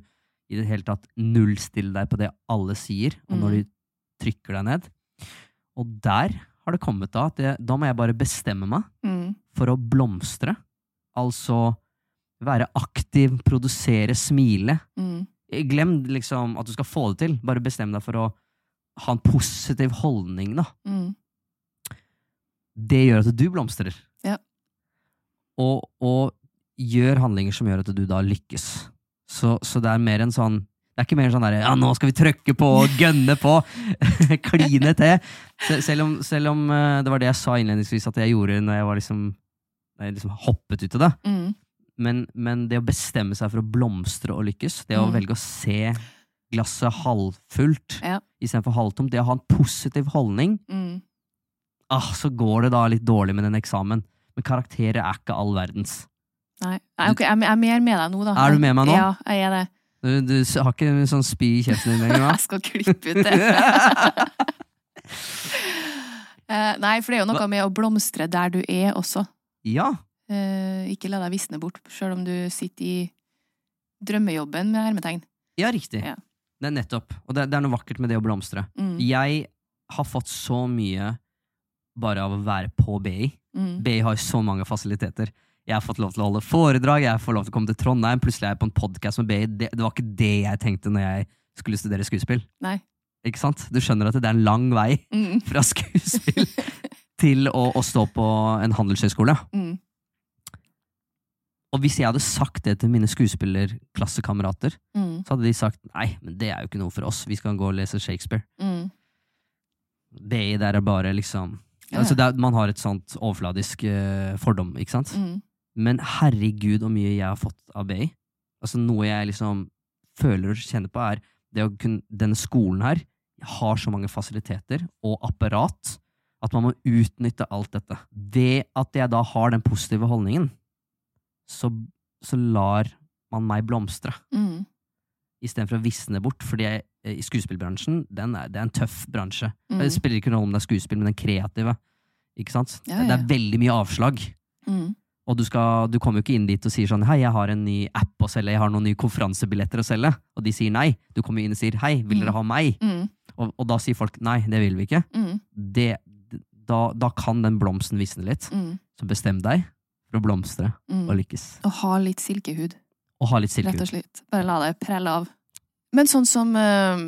i 0.50 0.60
det 0.60 0.66
hele 0.70 0.86
tatt 0.86 1.08
nullstille 1.18 1.94
deg 1.96 2.10
på 2.12 2.20
det 2.22 2.30
alle 2.52 2.76
sier, 2.78 3.16
og 3.30 3.40
når 3.42 3.50
du 3.56 3.62
de 3.64 3.70
trykker 4.24 4.54
deg 4.60 4.66
ned. 4.68 4.90
Og 5.76 5.90
der 6.06 6.36
har 6.66 6.72
det 6.76 6.82
kommet 6.82 7.12
da 7.14 7.26
at 7.30 7.40
jeg, 7.42 7.58
da 7.60 7.76
må 7.78 7.86
jeg 7.90 7.98
bare 8.00 8.14
bestemme 8.18 8.68
meg 8.70 8.84
Mm. 9.06 9.36
for 9.54 9.68
å 9.74 9.76
blomstre. 9.78 10.56
Altså 11.18 11.76
være 12.46 12.68
aktiv, 12.76 13.38
produsere, 13.48 14.16
smile. 14.16 14.80
Mm. 15.00 15.28
Glem 15.70 15.92
liksom 16.10 16.58
at 16.60 16.66
du 16.68 16.74
skal 16.74 16.86
få 16.88 17.04
det 17.14 17.18
til. 17.26 17.38
Bare 17.44 17.62
bestem 17.64 17.92
deg 17.94 18.02
for 18.04 18.18
å 18.20 18.26
ha 19.06 19.12
en 19.12 19.20
positiv 19.24 19.92
holdning, 20.02 20.56
da. 20.56 20.66
Mm. 20.88 21.16
det 22.76 23.06
gjør 23.08 23.22
at 23.24 23.36
du 23.36 23.46
blomstrer. 23.54 23.96
Ja. 24.26 24.38
Og, 25.62 25.86
og 26.04 26.34
gjør 26.78 27.22
handlinger 27.24 27.54
som 27.56 27.68
gjør 27.70 27.84
at 27.86 27.92
du 27.96 28.04
da 28.10 28.20
lykkes. 28.26 28.66
Så, 29.30 29.56
så 29.66 29.82
det 29.82 29.90
er 29.90 29.98
mer 30.06 30.22
en 30.22 30.32
sånn 30.32 30.60
Det 30.96 31.02
er 31.02 31.06
ikke 31.08 31.18
mer 31.18 31.32
sånn 31.34 31.42
derre 31.44 31.64
Ja, 31.64 31.74
nå 31.76 31.90
skal 31.98 32.12
vi 32.12 32.16
trøkke 32.16 32.54
på 32.56 32.68
og 32.84 33.00
gønne 33.02 33.36
på! 33.42 33.56
Kline 34.50 34.94
til! 34.96 35.16
Se- 35.68 35.82
Selv 35.84 36.06
om, 36.06 36.12
selv 36.24 36.52
om 36.54 36.70
eh, 36.72 37.02
det 37.04 37.12
var 37.12 37.20
det 37.24 37.28
jeg 37.32 37.40
sa 37.42 37.58
innledningsvis 37.60 38.08
at 38.12 38.20
jeg 38.22 38.32
gjorde 38.36 38.60
når 38.64 38.78
jeg 38.80 38.86
var 38.90 39.00
liksom 39.02 39.22
Når 39.98 40.06
jeg 40.10 40.16
liksom 40.18 40.36
hoppet 40.46 40.84
ut 40.86 40.96
i 40.96 41.02
det. 41.06 41.12
Mm. 41.26 41.48
Men, 42.06 42.22
men 42.36 42.66
det 42.68 42.82
å 42.82 42.86
bestemme 42.86 43.36
seg 43.40 43.52
for 43.54 43.62
å 43.64 43.70
blomstre 43.72 44.34
og 44.36 44.44
lykkes, 44.50 44.82
det 44.90 44.98
å 45.00 45.06
Mm. 45.08 45.14
velge 45.16 45.32
å 45.36 45.40
se 45.40 45.94
glasset 46.54 46.92
halvfullt 47.06 48.02
Ja. 48.04 48.18
istedenfor 48.44 48.76
halvtomt, 48.76 49.12
det 49.12 49.22
å 49.22 49.26
ha 49.30 49.38
en 49.38 49.46
positiv 49.50 50.10
holdning 50.14 50.58
Mm. 50.70 51.02
ah, 51.90 52.12
så 52.14 52.30
går 52.30 52.64
det 52.68 52.72
da 52.76 52.84
litt 52.92 53.06
dårlig 53.08 53.36
med 53.36 53.46
den 53.48 53.56
eksamen. 53.56 54.04
Men 54.36 54.44
karakterer 54.44 55.00
er 55.00 55.14
ikke 55.16 55.34
all 55.36 55.54
verdens. 55.56 56.08
Nei, 56.64 56.78
Nei 56.98 57.10
ok, 57.12 57.20
jeg 57.20 57.32
er- 57.32 57.42
jeg 57.44 57.52
er 57.52 57.58
mer 57.60 57.80
med 57.84 57.98
deg 58.00 58.12
nå, 58.14 58.24
da. 58.26 58.34
Er 58.46 58.52
du 58.56 58.60
med 58.64 58.76
meg 58.78 58.86
nå? 58.88 58.94
Ja, 58.96 59.10
jeg 59.28 59.42
er 59.44 59.50
det. 59.58 59.64
Du, 60.06 60.22
du 60.22 60.36
har 60.62 60.72
ikke 60.72 60.92
sånn 61.10 61.24
spy 61.26 61.48
i 61.60 61.64
kjeften 61.66 61.96
din 61.96 62.04
lenger? 62.06 62.28
Jeg 62.36 62.40
skal 62.46 62.60
klippe 62.62 63.16
ut 63.16 63.24
det. 63.26 63.36
Eh, 66.46 66.76
Nei, 66.78 67.00
for 67.02 67.10
det 67.10 67.18
er 67.18 67.24
jo 67.24 67.30
noe 67.32 67.48
med 67.50 67.64
å 67.66 67.72
blomstre 67.74 68.28
der 68.30 68.52
du 68.54 68.60
er 68.70 68.92
også. 68.98 69.24
ja. 69.66 69.94
Eh, 70.30 70.88
ikke 70.90 71.10
la 71.10 71.20
deg 71.22 71.36
visne 71.36 71.60
bort, 71.62 71.76
sjøl 71.94 72.16
om 72.16 72.24
du 72.26 72.32
sitter 72.50 72.86
i 72.86 73.12
drømmejobben 74.02 74.72
med 74.74 74.82
hermetegn. 74.82 75.20
ja, 75.62 75.70
riktig. 75.74 76.02
Ja. 76.06 76.16
Det 76.62 76.70
er 76.70 76.74
nettopp. 76.74 77.14
Og 77.28 77.36
det, 77.36 77.44
det 77.52 77.58
er 77.58 77.62
noe 77.62 77.74
vakkert 77.76 78.00
med 78.02 78.10
det 78.10 78.18
å 78.18 78.24
blomstre. 78.26 78.64
Mm. 78.78 78.96
Jeg 79.06 79.44
har 79.94 80.06
fått 80.10 80.26
så 80.32 80.64
mye 80.70 81.12
bare 81.98 82.24
av 82.26 82.34
å 82.34 82.40
være 82.46 82.72
på 82.74 82.98
BI. 83.06 83.28
Mm. 83.58 83.84
BI 83.86 84.00
har 84.06 84.16
så 84.18 84.42
mange 84.46 84.66
fasiliteter. 84.66 85.30
Jeg 85.66 85.74
har 85.80 85.82
fått 85.82 85.98
lov 86.02 86.12
til 86.14 86.22
å 86.22 86.28
holde 86.30 86.44
foredrag, 86.46 87.02
jeg 87.08 87.22
får 87.24 87.34
lov 87.34 87.46
til 87.48 87.52
å 87.52 87.56
komme 87.56 87.70
til 87.72 87.78
Trondheim, 87.82 88.20
plutselig 88.22 88.46
er 88.46 88.54
jeg 88.54 88.60
på 88.62 88.68
en 88.70 88.76
podkast 88.78 89.18
med 89.22 89.28
BI. 89.32 89.40
Det, 89.64 89.70
det 89.74 89.82
var 89.82 89.94
ikke 89.96 90.12
det 90.20 90.34
jeg 90.44 90.60
tenkte 90.62 90.92
når 90.94 91.02
jeg 91.08 91.26
skulle 91.58 91.80
studere 91.82 92.06
skuespill. 92.06 92.44
Nei. 92.62 92.76
Ikke 93.26 93.42
sant? 93.42 93.64
Du 93.74 93.80
skjønner 93.82 94.12
at 94.12 94.20
det 94.20 94.28
er 94.30 94.36
en 94.36 94.44
lang 94.46 94.68
vei 94.76 95.00
Mm. 95.10 95.40
fra 95.48 95.64
skuespill 95.66 96.46
til 97.18 97.48
å, 97.50 97.72
å 97.74 97.82
stå 97.82 98.06
på 98.14 98.26
en 98.62 98.76
handelshøyskole. 98.78 99.34
Mm. 99.56 99.74
Og 101.74 101.82
hvis 101.84 101.98
jeg 102.00 102.08
hadde 102.08 102.22
sagt 102.24 102.62
det 102.68 102.78
til 102.84 102.92
mine 102.94 103.10
skuespillerklassekamerater, 103.10 104.78
Mm. 104.96 105.24
så 105.26 105.34
hadde 105.34 105.48
de 105.50 105.54
sagt 105.58 105.80
nei, 105.96 106.12
men 106.22 106.38
det 106.38 106.52
er 106.54 106.62
jo 106.62 106.70
ikke 106.70 106.80
noe 106.84 106.94
for 106.94 107.10
oss, 107.10 107.24
vi 107.28 107.36
skal 107.36 107.58
gå 107.58 107.72
og 107.72 107.76
lese 107.80 107.98
Shakespeare. 108.00 108.46
Mm. 108.62 108.92
BI 110.30 110.58
der 110.62 110.78
er 110.78 110.82
bare 110.86 111.12
liksom 111.18 111.58
Ja. 111.92 112.00
altså 112.00 112.16
det 112.16 112.24
er, 112.26 112.38
Man 112.38 112.54
har 112.54 112.70
et 112.70 112.78
sånt 112.80 113.18
overfladisk 113.22 113.84
uh, 113.84 114.38
fordom, 114.38 114.72
ikke 114.78 114.90
sant? 114.94 115.12
Mm. 115.18 115.42
Men 115.76 116.00
herregud, 116.00 116.80
hvor 116.84 116.92
mye 116.94 117.16
jeg 117.18 117.26
har 117.28 117.40
fått 117.40 117.58
av 117.76 117.88
BI. 117.90 118.08
Altså 118.64 118.80
Noe 118.80 119.06
jeg 119.08 119.28
liksom 119.32 119.66
føler 120.20 120.54
og 120.54 120.62
kjenner 120.64 120.92
på, 120.94 121.02
er 121.04 121.20
det 121.56 121.66
å 121.66 121.72
kunne 121.80 122.02
Denne 122.10 122.36
skolen 122.40 122.82
her 122.86 123.02
har 123.60 123.76
så 123.78 123.92
mange 123.92 124.08
fasiliteter 124.10 124.86
og 125.04 125.20
apparat 125.28 125.98
at 126.46 126.54
man 126.56 126.68
må 126.68 126.72
utnytte 126.88 127.46
alt 127.52 127.72
dette. 127.76 127.98
Ved 128.12 128.64
at 128.78 128.96
jeg 128.96 129.10
da 129.12 129.22
har 129.26 129.52
den 129.52 129.64
positive 129.66 130.08
holdningen, 130.08 130.48
så, 131.50 131.70
så 132.24 132.38
lar 132.40 132.90
man 133.34 133.46
meg 133.48 133.66
blomstre 133.68 134.14
Mm. 134.34 134.64
istedenfor 135.44 135.78
å 135.80 135.84
visne 135.84 136.22
bort. 136.24 136.42
Fordi 136.46 136.64
jeg, 136.66 136.84
i 137.06 137.22
skuespillbransjen, 137.26 138.06
den 138.10 138.36
er, 138.40 138.48
det 138.50 138.60
er 138.62 138.68
en 138.70 138.74
tøff 138.74 139.04
bransje. 139.12 139.52
Mm. 139.72 139.80
Det 139.84 139.92
spiller 139.94 140.18
ikke 140.22 140.32
rolle 140.34 140.48
om 140.48 140.54
det 140.56 140.62
er 140.62 140.68
skuespill, 140.68 141.02
men 141.02 141.12
den 141.12 141.18
kreative. 141.20 141.76
Ikke 142.40 142.52
sant? 142.56 142.80
Ja, 142.88 143.04
Det 143.04 143.14
er 143.20 143.28
veldig 143.30 143.60
mye 143.62 143.76
avslag. 143.84 144.22
Mm. 144.68 144.96
Og 145.26 145.38
du, 145.40 145.42
skal, 145.48 145.88
du 145.90 145.98
kommer 145.98 146.22
jo 146.22 146.26
ikke 146.28 146.36
inn 146.38 146.46
dit 146.46 146.66
og 146.68 146.70
sier 146.74 146.86
sånn 146.90 147.02
Hei, 147.08 147.20
jeg 147.24 147.32
har 147.34 147.50
en 147.50 147.64
ny 147.66 147.88
app 147.98 148.22
å 148.22 148.28
selge, 148.30 148.54
jeg 148.54 148.62
har 148.62 148.70
noen 148.70 148.84
nye 148.86 148.98
konferansebilletter 149.00 149.82
å 149.82 149.86
selge. 149.88 150.12
Og 150.38 150.44
de 150.46 150.52
sier 150.54 150.70
nei. 150.74 150.92
Du 151.18 151.24
kommer 151.26 151.42
inn 151.42 151.56
og 151.56 151.58
sier 151.58 151.78
hei, 151.82 151.96
vil 152.06 152.22
dere 152.22 152.34
ha 152.36 152.44
meg? 152.46 152.76
Mm. 152.84 153.08
Og, 153.36 153.50
og 153.58 153.66
da 153.72 153.80
sier 153.82 153.98
folk 153.98 154.20
nei, 154.22 154.38
det 154.46 154.60
vil 154.62 154.78
vi 154.78 154.86
ikke. 154.86 155.02
Mm. 155.18 155.40
Det, 155.80 155.88
da, 156.70 156.82
da 156.94 157.10
kan 157.18 157.42
den 157.42 157.58
blomsten 157.62 157.98
visne 158.02 158.28
litt. 158.28 158.46
Mm. 158.54 158.76
Så 159.02 159.10
bestem 159.10 159.42
deg 159.44 159.66
for 160.12 160.20
å 160.22 160.24
blomstre 160.28 160.70
Mm. 160.92 161.08
og 161.10 161.18
lykkes. 161.18 161.48
Og 161.66 161.74
ha 161.82 161.96
litt 162.06 162.22
silkehud. 162.22 162.78
Og 163.26 163.32
ha 163.34 163.42
litt 163.42 163.52
silkehud. 163.56 163.80
Rett 163.82 163.88
og 163.88 163.90
slett. 163.96 164.22
Bare 164.32 164.46
la 164.46 164.60
deg 164.68 164.78
prelle 164.84 165.10
av. 165.22 165.26
Men 165.96 166.06
sånn 166.12 166.26
som 166.30 166.54
øh, 166.60 167.02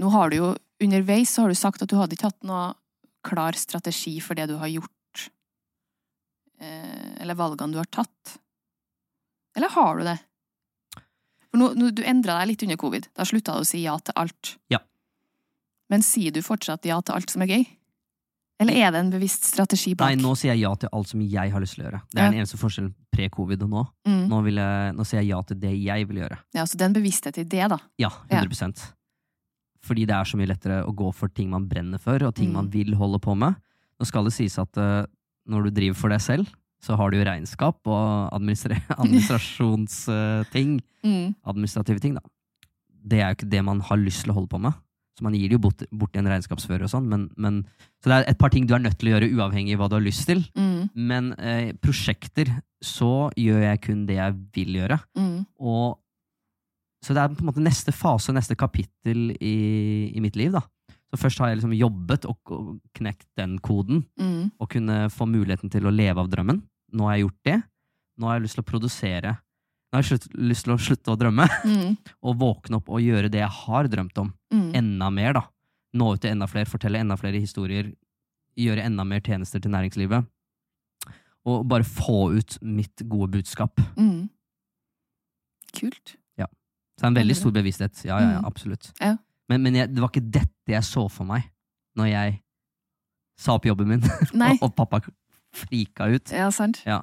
Nå 0.00 0.10
har 0.14 0.30
du 0.30 0.36
jo 0.38 0.48
underveis 0.80 1.34
så 1.34 1.42
har 1.44 1.52
du 1.52 1.58
sagt 1.58 1.82
at 1.82 1.90
du 1.90 1.96
hadde 1.98 2.14
ikke 2.16 2.30
hatt 2.30 2.46
noe 2.46 2.70
klar 3.26 3.56
strategi 3.58 4.14
for 4.24 4.38
det 4.38 4.46
du 4.48 4.54
har 4.60 4.70
gjort. 4.70 4.92
Eh, 6.60 7.22
eller 7.22 7.34
valgene 7.38 7.72
du 7.72 7.78
har 7.80 7.88
tatt. 7.88 8.38
Eller 9.56 9.72
har 9.74 9.98
du 9.98 10.04
det? 10.04 10.18
For 11.50 11.58
nå, 11.58 11.72
nå, 11.74 11.88
du 11.96 12.02
endra 12.06 12.36
deg 12.40 12.52
litt 12.52 12.62
under 12.66 12.76
covid. 12.78 13.08
Da 13.16 13.24
slutta 13.26 13.56
du 13.56 13.64
å 13.64 13.66
si 13.66 13.80
ja 13.82 13.96
til 13.98 14.14
alt. 14.20 14.56
Ja. 14.70 14.78
Men 15.90 16.04
sier 16.06 16.30
du 16.30 16.42
fortsatt 16.46 16.84
ja 16.86 17.00
til 17.02 17.16
alt 17.16 17.32
som 17.32 17.42
er 17.42 17.50
gøy? 17.50 17.64
Eller 18.60 18.76
er 18.76 18.92
det 18.92 19.00
en 19.00 19.10
bevisst 19.10 19.46
strategi 19.48 19.94
bak? 19.96 20.10
Nei, 20.12 20.20
nå 20.20 20.34
sier 20.36 20.52
jeg 20.52 20.60
ja 20.66 20.74
til 20.76 20.90
alt 20.92 21.08
som 21.08 21.22
jeg 21.24 21.50
har 21.54 21.62
lyst 21.64 21.74
til 21.78 21.82
å 21.82 21.86
gjøre. 21.88 22.00
Det 22.12 22.18
er 22.20 22.24
Ja. 22.26 22.30
den 22.30 22.40
eneste 22.42 22.58
forskjellen 22.60 22.92
pre-covid 23.10 23.62
og 23.64 23.70
nå. 23.72 23.84
mm. 24.06 24.28
Nå, 24.28 24.40
jeg, 24.52 24.94
nå 24.98 25.06
sier 25.08 25.22
jeg 25.22 25.30
ja 25.32 25.40
til 25.48 25.56
det 25.64 25.72
jeg 25.80 26.06
vil 26.10 26.20
gjøre. 26.20 26.38
Ja, 26.54 26.64
så 26.68 26.76
det 26.76 26.82
er 26.84 26.90
en 26.92 26.98
bevissthet 27.00 27.38
i 27.40 27.44
det, 27.44 27.68
da. 27.72 27.78
Ja, 27.98 28.10
100% 28.28 28.84
Fordi 29.82 30.04
det 30.06 30.12
er 30.14 30.28
så 30.28 30.36
mye 30.36 30.50
lettere 30.52 30.82
å 30.84 30.92
gå 30.94 31.08
for 31.16 31.28
ting 31.32 31.48
man 31.50 31.64
brenner 31.66 31.98
for, 31.98 32.20
og 32.22 32.34
ting 32.36 32.50
Mm. 32.50 32.52
man 32.52 32.68
vil 32.70 32.94
holde 33.00 33.18
på 33.18 33.34
med. 33.34 33.56
Nå 33.98 34.06
skal 34.06 34.24
det 34.24 34.34
sies 34.34 34.58
at 34.58 34.76
eh, 34.76 35.06
når 35.50 35.60
du 35.66 35.70
driver 35.76 35.96
for 35.98 36.08
deg 36.14 36.22
selv, 36.24 36.46
så 36.80 36.96
har 36.96 37.06
du 37.10 37.14
jo 37.18 37.28
regnskap 37.28 37.76
og 37.90 38.04
administrasjonsting. 38.36 40.70
Mm. 41.00 41.26
administrative 41.48 42.00
ting, 42.00 42.12
da. 42.16 42.22
Det 43.00 43.18
er 43.20 43.28
jo 43.30 43.36
ikke 43.38 43.52
det 43.52 43.62
man 43.64 43.80
har 43.84 43.98
lyst 44.00 44.20
til 44.24 44.32
å 44.32 44.36
holde 44.36 44.52
på 44.52 44.60
med. 44.60 44.72
Så 45.16 45.20
man 45.26 45.36
gir 45.36 45.48
det 45.50 45.56
jo 45.58 45.64
bort, 45.66 45.80
bort 45.92 46.12
til 46.14 46.20
en 46.22 46.32
regnskapsfører 46.32 46.84
og 46.86 46.92
sånn, 46.92 47.08
men, 47.10 47.22
men 47.36 47.54
Så 48.00 48.06
det 48.08 48.14
er 48.16 48.22
et 48.30 48.40
par 48.40 48.50
ting 48.52 48.64
du 48.68 48.74
er 48.76 48.80
nødt 48.80 48.98
til 49.00 49.08
å 49.10 49.14
gjøre 49.14 49.32
uavhengig 49.36 49.74
av 49.76 49.80
hva 49.82 49.88
du 49.92 49.96
har 49.98 50.06
lyst 50.06 50.24
til. 50.30 50.40
Mm. 50.56 50.82
Men 50.96 51.24
eh, 51.36 51.70
prosjekter, 51.76 52.46
så 52.80 53.28
gjør 53.36 53.60
jeg 53.66 53.82
kun 53.84 54.06
det 54.08 54.16
jeg 54.16 54.32
vil 54.56 54.70
gjøre. 54.80 54.96
Mm. 55.18 55.38
Og 55.60 56.00
så 57.04 57.16
det 57.16 57.22
er 57.22 57.32
på 57.32 57.44
en 57.44 57.50
måte 57.50 57.64
neste 57.64 57.92
fase, 57.96 58.32
neste 58.36 58.56
kapittel 58.60 59.20
i, 59.36 59.56
i 60.12 60.20
mitt 60.24 60.36
liv. 60.40 60.50
da. 60.56 60.62
Så 61.10 61.18
først 61.18 61.38
har 61.42 61.48
jeg 61.50 61.58
liksom 61.58 61.72
jobbet 61.74 62.24
og, 62.30 62.38
og 62.54 62.80
knekt 62.94 63.26
den 63.36 63.58
koden, 63.58 64.04
Mm. 64.18 64.50
og 64.60 64.68
kunne 64.70 65.08
få 65.10 65.26
muligheten 65.26 65.70
til 65.70 65.82
å 65.88 65.90
leve 65.94 66.18
av 66.22 66.28
drømmen. 66.30 66.62
Nå 66.92 67.04
har 67.08 67.16
jeg 67.16 67.24
gjort 67.26 67.40
det. 67.44 67.62
Nå 68.18 68.26
har 68.28 68.36
jeg 68.38 68.42
lyst 68.44 68.54
til 68.54 68.62
å 68.64 68.68
produsere. 68.70 69.32
Nå 69.90 69.96
har 69.98 70.02
jeg 70.04 70.10
slutt, 70.20 70.28
lyst 70.38 70.64
til 70.64 70.74
å 70.74 70.78
slutte 70.78 71.10
å 71.10 71.18
drømme, 71.18 71.48
Mm. 71.66 71.96
og 72.22 72.36
våkne 72.38 72.76
opp 72.78 72.88
og 72.88 73.00
gjøre 73.02 73.30
det 73.30 73.40
jeg 73.42 73.50
har 73.50 73.88
drømt 73.90 74.18
om. 74.22 74.32
Mm. 74.54 74.70
Enda 74.74 75.10
mer, 75.10 75.32
da. 75.34 75.42
Nå 75.94 76.12
ut 76.14 76.20
til 76.22 76.30
enda 76.30 76.46
flere, 76.46 76.66
fortelle 76.70 77.00
enda 77.02 77.16
flere 77.18 77.40
historier, 77.42 77.90
gjøre 78.56 78.84
enda 78.86 79.02
mer 79.04 79.20
tjenester 79.20 79.58
til 79.60 79.70
næringslivet. 79.72 80.26
Og 81.46 81.66
bare 81.66 81.82
få 81.82 82.36
ut 82.36 82.58
mitt 82.62 83.02
gode 83.08 83.32
budskap. 83.32 83.80
Mm. 83.96 84.28
Kult. 85.74 86.16
Så 87.00 87.06
det 87.06 87.06
er 87.06 87.08
en 87.08 87.14
veldig 87.16 87.30
Veldig 87.32 87.36
stor 87.40 87.52
bevissthet. 87.56 88.00
Ja, 88.04 88.16
ja, 88.20 88.30
ja, 88.34 88.38
Mm. 88.40 88.44
absolutt. 88.44 88.92
Ja. 89.00 89.16
Men, 89.50 89.62
men 89.66 89.74
jeg, 89.80 89.90
det 89.94 90.02
var 90.02 90.12
ikke 90.12 90.28
dette 90.38 90.70
jeg 90.76 90.86
så 90.86 91.06
for 91.10 91.26
meg 91.28 91.48
når 91.98 92.06
jeg 92.12 92.36
sa 93.40 93.56
opp 93.56 93.64
jobben 93.66 93.88
min, 93.90 94.02
Nei. 94.38 94.52
og, 94.60 94.68
og 94.70 94.74
pappa 94.78 95.00
frika 95.56 96.06
ut. 96.12 96.30
Ja, 96.30 96.50
sant. 96.54 96.82
Ja. 96.86 97.00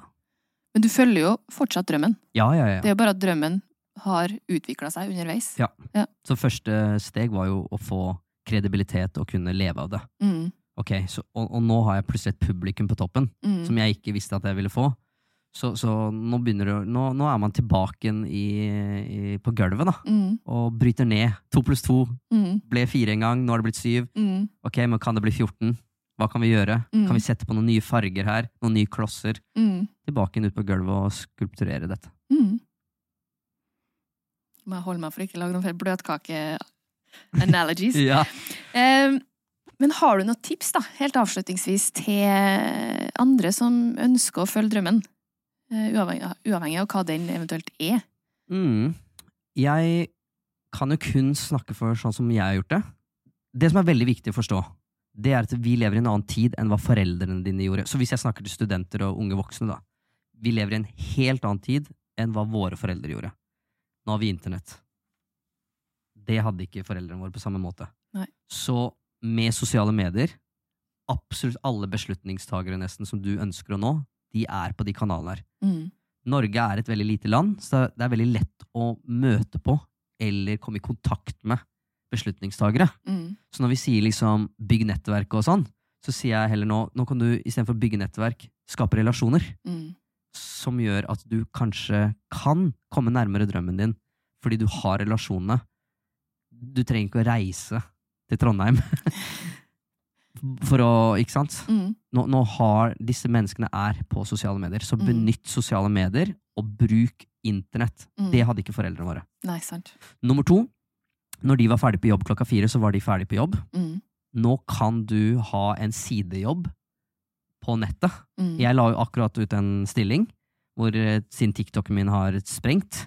Men 0.72 0.84
du 0.84 0.88
følger 0.92 1.20
jo 1.26 1.32
fortsatt 1.52 1.88
drømmen. 1.90 2.14
Ja, 2.38 2.46
ja, 2.56 2.68
ja. 2.72 2.78
Det 2.80 2.88
er 2.88 2.94
jo 2.94 3.00
bare 3.00 3.12
at 3.16 3.20
drømmen 3.20 3.58
har 4.04 4.32
utvikla 4.48 4.88
seg 4.94 5.10
underveis. 5.10 5.50
Ja. 5.58 5.68
Så 6.26 6.36
første 6.38 6.78
steg 7.02 7.32
var 7.34 7.48
jo 7.50 7.64
å 7.74 7.78
få 7.82 8.00
kredibilitet 8.48 9.18
og 9.20 9.26
kunne 9.32 9.52
leve 9.52 9.82
av 9.84 9.90
det. 9.92 10.00
Mm. 10.24 10.46
Ok, 10.78 10.92
så, 11.10 11.24
og, 11.34 11.50
og 11.58 11.64
nå 11.66 11.80
har 11.88 11.98
jeg 11.98 12.06
plutselig 12.08 12.36
et 12.36 12.44
publikum 12.46 12.88
på 12.88 12.96
toppen 13.00 13.26
Mm. 13.44 13.64
som 13.66 13.80
jeg 13.82 13.96
ikke 13.98 14.14
visste 14.14 14.38
at 14.38 14.46
jeg 14.46 14.56
ville 14.56 14.70
få. 14.72 14.86
Så, 15.58 15.72
så 15.74 15.90
nå, 16.14 16.38
begynner 16.44 16.66
det, 16.70 16.76
nå, 16.94 17.08
nå 17.18 17.24
er 17.26 17.38
man 17.42 17.50
tilbake 17.56 18.06
igjen 18.06 18.20
i, 18.30 18.44
i, 19.02 19.38
på 19.42 19.50
gulvet 19.58 19.86
da, 19.90 19.96
Mm. 20.06 20.36
og 20.46 20.76
bryter 20.78 21.02
ned. 21.08 21.34
To 21.50 21.62
pluss 21.66 21.82
to 21.82 22.04
Mm. 22.30 22.60
ble 22.70 22.84
fire 22.86 23.10
en 23.16 23.24
gang, 23.26 23.38
nå 23.42 23.50
har 23.50 23.58
det 23.58 23.66
blitt 23.72 23.80
syv. 23.82 24.06
Mm. 24.14 24.46
Ok, 24.68 24.76
men 24.86 24.98
kan 25.02 25.14
det 25.18 25.22
bli 25.24 25.32
14? 25.34 25.74
Hva 26.18 26.26
kan 26.30 26.40
vi 26.42 26.50
gjøre? 26.52 26.76
Mm. 26.94 27.06
Kan 27.08 27.14
vi 27.18 27.22
sette 27.26 27.46
på 27.46 27.54
noen 27.54 27.66
nye 27.66 27.80
farger 27.82 28.24
her? 28.26 28.48
Noen 28.62 28.74
nye 28.78 28.86
klosser? 28.86 29.34
Mm. 29.58 29.88
Tilbake 30.06 30.34
igjen 30.38 30.46
ut 30.50 30.54
på 30.56 30.64
gulvet 30.66 30.94
og 30.94 31.12
skulpturere 31.14 31.86
dette. 31.90 32.08
Mm. 32.30 32.58
Må 34.68 34.74
jeg 34.78 34.84
holde 34.86 35.00
meg 35.02 35.12
for 35.14 35.22
ikke 35.24 35.36
å 35.38 35.42
lage 35.42 35.54
noen 35.56 35.64
flere 35.66 35.80
bløtkake-analogies. 35.82 37.96
Ja. 38.10 38.20
um, 38.74 39.14
men 39.80 39.90
har 39.94 40.18
du 40.18 40.24
noen 40.26 40.40
tips, 40.42 40.72
da, 40.74 40.80
helt 40.98 41.14
avslutningsvis, 41.18 41.84
til 42.02 42.26
andre 43.18 43.52
som 43.54 43.94
ønsker 43.98 44.42
å 44.42 44.46
følge 44.50 44.70
drømmen? 44.74 45.02
Eh, 45.70 45.90
uavhengig, 45.92 46.22
av- 46.24 46.38
uavhengig 46.48 46.78
av 46.80 46.86
hva 46.88 47.02
den 47.06 47.28
eventuelt 47.28 47.68
er. 47.78 48.00
Mm. 48.50 48.94
Jeg 49.58 50.08
kan 50.72 50.90
jo 50.90 50.96
kun 50.96 51.34
snakke 51.34 51.74
for 51.76 51.92
sånn 51.94 52.14
som 52.14 52.30
jeg 52.30 52.40
har 52.40 52.56
gjort 52.56 52.72
det. 52.72 52.82
Det 53.58 53.70
som 53.72 53.80
er 53.80 53.88
veldig 53.92 54.06
viktig 54.08 54.32
å 54.32 54.36
forstå, 54.38 54.62
det 55.18 55.32
er 55.34 55.42
at 55.42 55.52
vi 55.52 55.76
lever 55.76 55.96
i 55.98 55.98
en 56.02 56.06
annen 56.12 56.26
tid 56.28 56.54
enn 56.58 56.68
hva 56.70 56.78
foreldrene 56.80 57.42
dine 57.44 57.64
gjorde. 57.66 57.86
Så 57.88 57.98
hvis 57.98 58.12
jeg 58.14 58.20
snakker 58.22 58.44
til 58.46 58.52
studenter 58.54 59.02
og 59.08 59.18
unge 59.18 59.36
voksne, 59.36 59.68
da. 59.72 59.80
Vi 60.38 60.52
lever 60.54 60.72
i 60.72 60.80
en 60.82 60.88
helt 61.16 61.44
annen 61.44 61.60
tid 61.64 61.88
enn 62.16 62.32
hva 62.32 62.44
våre 62.48 62.76
foreldre 62.78 63.10
gjorde. 63.10 63.32
Nå 64.06 64.12
har 64.14 64.20
vi 64.22 64.28
internett. 64.32 64.76
Det 66.28 66.38
hadde 66.44 66.64
ikke 66.66 66.84
foreldrene 66.86 67.20
våre 67.20 67.34
på 67.34 67.42
samme 67.42 67.58
måte. 67.60 67.88
Nei. 68.14 68.26
Så 68.50 68.92
med 69.24 69.52
sosiale 69.56 69.92
medier, 69.92 70.30
absolutt 71.10 71.58
alle 71.66 71.88
beslutningstagere 71.90 72.78
nesten 72.78 73.08
som 73.08 73.20
du 73.20 73.34
ønsker 73.40 73.74
å 73.74 73.80
nå, 73.80 73.92
de 74.34 74.44
er 74.48 74.74
på 74.76 74.84
de 74.86 74.92
kanalene 74.96 75.36
her. 75.36 75.44
Mm. 75.64 75.90
Norge 76.28 76.60
er 76.60 76.82
et 76.82 76.88
veldig 76.90 77.06
lite 77.08 77.30
land, 77.32 77.56
så 77.64 77.86
det 77.94 78.04
er 78.04 78.12
veldig 78.12 78.28
lett 78.34 78.66
å 78.76 78.90
møte 79.08 79.60
på 79.64 79.78
eller 80.20 80.58
komme 80.60 80.80
i 80.80 80.84
kontakt 80.84 81.38
med 81.46 81.62
beslutningstagere. 82.12 82.88
Mm. 83.08 83.36
Så 83.54 83.62
når 83.62 83.72
vi 83.74 83.78
sier 83.80 84.04
liksom 84.04 84.48
bygg 84.58 84.86
nettverk 84.88 85.34
og 85.38 85.44
sånn, 85.46 85.64
så 86.04 86.12
sier 86.14 86.34
jeg 86.36 86.52
heller 86.54 86.68
nå 86.68 86.80
nå 86.96 87.04
kan 87.08 87.18
du 87.20 87.26
istedenfor 87.38 87.76
å 87.76 87.80
bygge 87.82 88.00
nettverk, 88.00 88.48
skape 88.68 89.00
relasjoner 89.00 89.44
Mm. 89.66 89.94
som 90.36 90.76
gjør 90.78 91.06
at 91.10 91.22
du 91.26 91.44
kanskje 91.56 92.14
kan 92.30 92.72
komme 92.92 93.10
nærmere 93.10 93.46
drømmen 93.48 93.76
din 93.80 93.94
fordi 94.44 94.58
du 94.60 94.66
har 94.70 94.98
relasjonene. 95.02 95.60
Du 96.52 96.82
trenger 96.84 97.08
ikke 97.08 97.22
å 97.24 97.26
reise 97.26 97.80
til 98.28 98.38
Trondheim 98.38 98.76
for 100.68 100.78
å 100.84 100.90
Ikke 101.20 101.30
sant? 101.34 101.54
Mm. 101.68 101.94
nå, 102.14 102.24
nå 102.28 102.40
har 102.56 102.94
disse 103.00 103.28
menneskene 103.28 103.68
er 103.72 104.00
på 104.08 104.24
sosiale 104.26 104.58
medier, 104.58 104.80
så 104.80 104.96
Mm. 104.98 105.06
benytt 105.06 105.46
sosiale 105.46 105.88
medier, 105.90 106.34
og 106.56 106.64
bruk 106.78 107.26
internett. 107.46 108.06
Mm. 108.18 108.30
Det 108.32 108.44
hadde 108.46 108.62
ikke 108.64 108.74
foreldrene 108.74 109.06
våre. 109.06 109.22
Nei, 109.44 109.58
sant. 109.60 109.92
Nummer 110.22 110.42
to, 110.42 110.68
når 111.44 111.56
de 111.58 111.68
var 111.68 111.78
ferdig 111.78 112.00
på 112.02 112.08
jobb 112.10 112.24
klokka 112.24 112.44
fire, 112.46 112.66
så 112.66 112.80
var 112.80 112.90
de 112.92 113.00
ferdig 113.00 113.28
på 113.28 113.36
jobb. 113.38 113.54
Mm. 113.74 114.00
Nå 114.36 114.56
kan 114.66 115.04
du 115.06 115.38
ha 115.38 115.74
en 115.78 115.90
sidejobb 115.92 116.66
på 117.64 117.76
nettet. 117.78 118.10
Mm. 118.40 118.56
Jeg 118.58 118.74
la 118.74 118.88
jo 118.90 118.96
akkurat 119.04 119.38
ut 119.38 119.52
en 119.52 119.86
stilling, 119.86 120.26
hvor 120.78 120.94
eh, 120.94 121.20
siden 121.30 121.54
TikToken 121.54 121.94
min 121.94 122.08
har 122.08 122.32
sprengt, 122.44 123.06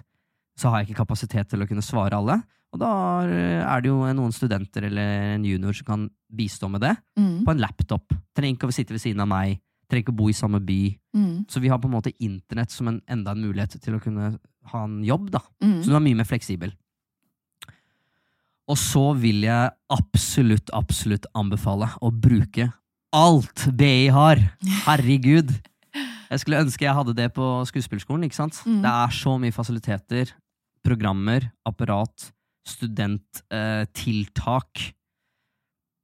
så 0.58 0.70
har 0.70 0.80
jeg 0.82 0.90
ikke 0.90 1.04
kapasitet 1.06 1.48
til 1.48 1.62
å 1.62 1.68
kunne 1.68 1.82
svare 1.84 2.12
alle. 2.16 2.42
Og 2.72 2.80
da 2.80 2.90
er 3.28 3.82
det 3.84 3.90
jo 3.90 3.98
noen 4.16 4.32
studenter 4.32 4.86
eller 4.88 5.34
en 5.34 5.44
junior 5.44 5.74
som 5.76 5.84
kan 5.90 6.06
bistå 6.32 6.70
med 6.72 6.80
det 6.80 6.94
Mm. 7.18 7.44
på 7.44 7.50
en 7.52 7.60
laptop. 7.60 8.14
Trenger 8.34 8.56
ikke 8.56 8.68
å 8.70 8.72
sitte 8.72 8.94
ved 8.96 9.00
siden 9.02 9.20
av 9.20 9.28
meg, 9.28 9.60
trenger 9.90 10.06
ikke 10.06 10.14
å 10.14 10.16
bo 10.22 10.28
i 10.28 10.32
samme 10.32 10.58
by. 10.64 10.96
Mm. 11.14 11.44
Så 11.48 11.60
vi 11.60 11.68
har 11.68 11.78
på 11.78 11.84
en 11.90 11.92
måte 11.98 12.14
internett 12.18 12.70
som 12.72 12.88
en, 12.88 13.02
enda 13.06 13.32
en 13.32 13.42
mulighet 13.44 13.76
til 13.82 13.94
å 13.94 14.00
kunne 14.02 14.38
ha 14.72 14.84
en 14.84 15.02
jobb. 15.04 15.30
da. 15.30 15.40
Mm. 15.62 15.82
Så 15.82 15.90
du 15.90 15.96
er 15.96 16.00
mye 16.00 16.16
mer 16.16 16.24
fleksibel. 16.24 16.72
Og 18.70 18.78
så 18.78 19.02
vil 19.18 19.42
jeg 19.44 19.70
absolutt, 19.92 20.70
absolutt 20.72 21.26
anbefale 21.36 21.90
å 22.00 22.10
bruke 22.14 22.70
alt 23.12 23.66
BI 23.76 24.06
har! 24.08 24.38
Herregud! 24.86 25.50
Jeg 26.32 26.40
skulle 26.40 26.62
ønske 26.64 26.86
jeg 26.86 26.94
hadde 26.96 27.12
det 27.18 27.26
på 27.36 27.44
skuespillerskolen. 27.68 28.24
ikke 28.24 28.38
sant? 28.38 28.62
Mm. 28.64 28.80
Det 28.80 28.88
er 28.96 29.10
så 29.12 29.34
mye 29.38 29.52
fasiliteter, 29.52 30.30
programmer, 30.82 31.50
apparat, 31.68 32.30
studenttiltak 32.68 34.82
eh, 34.82 34.92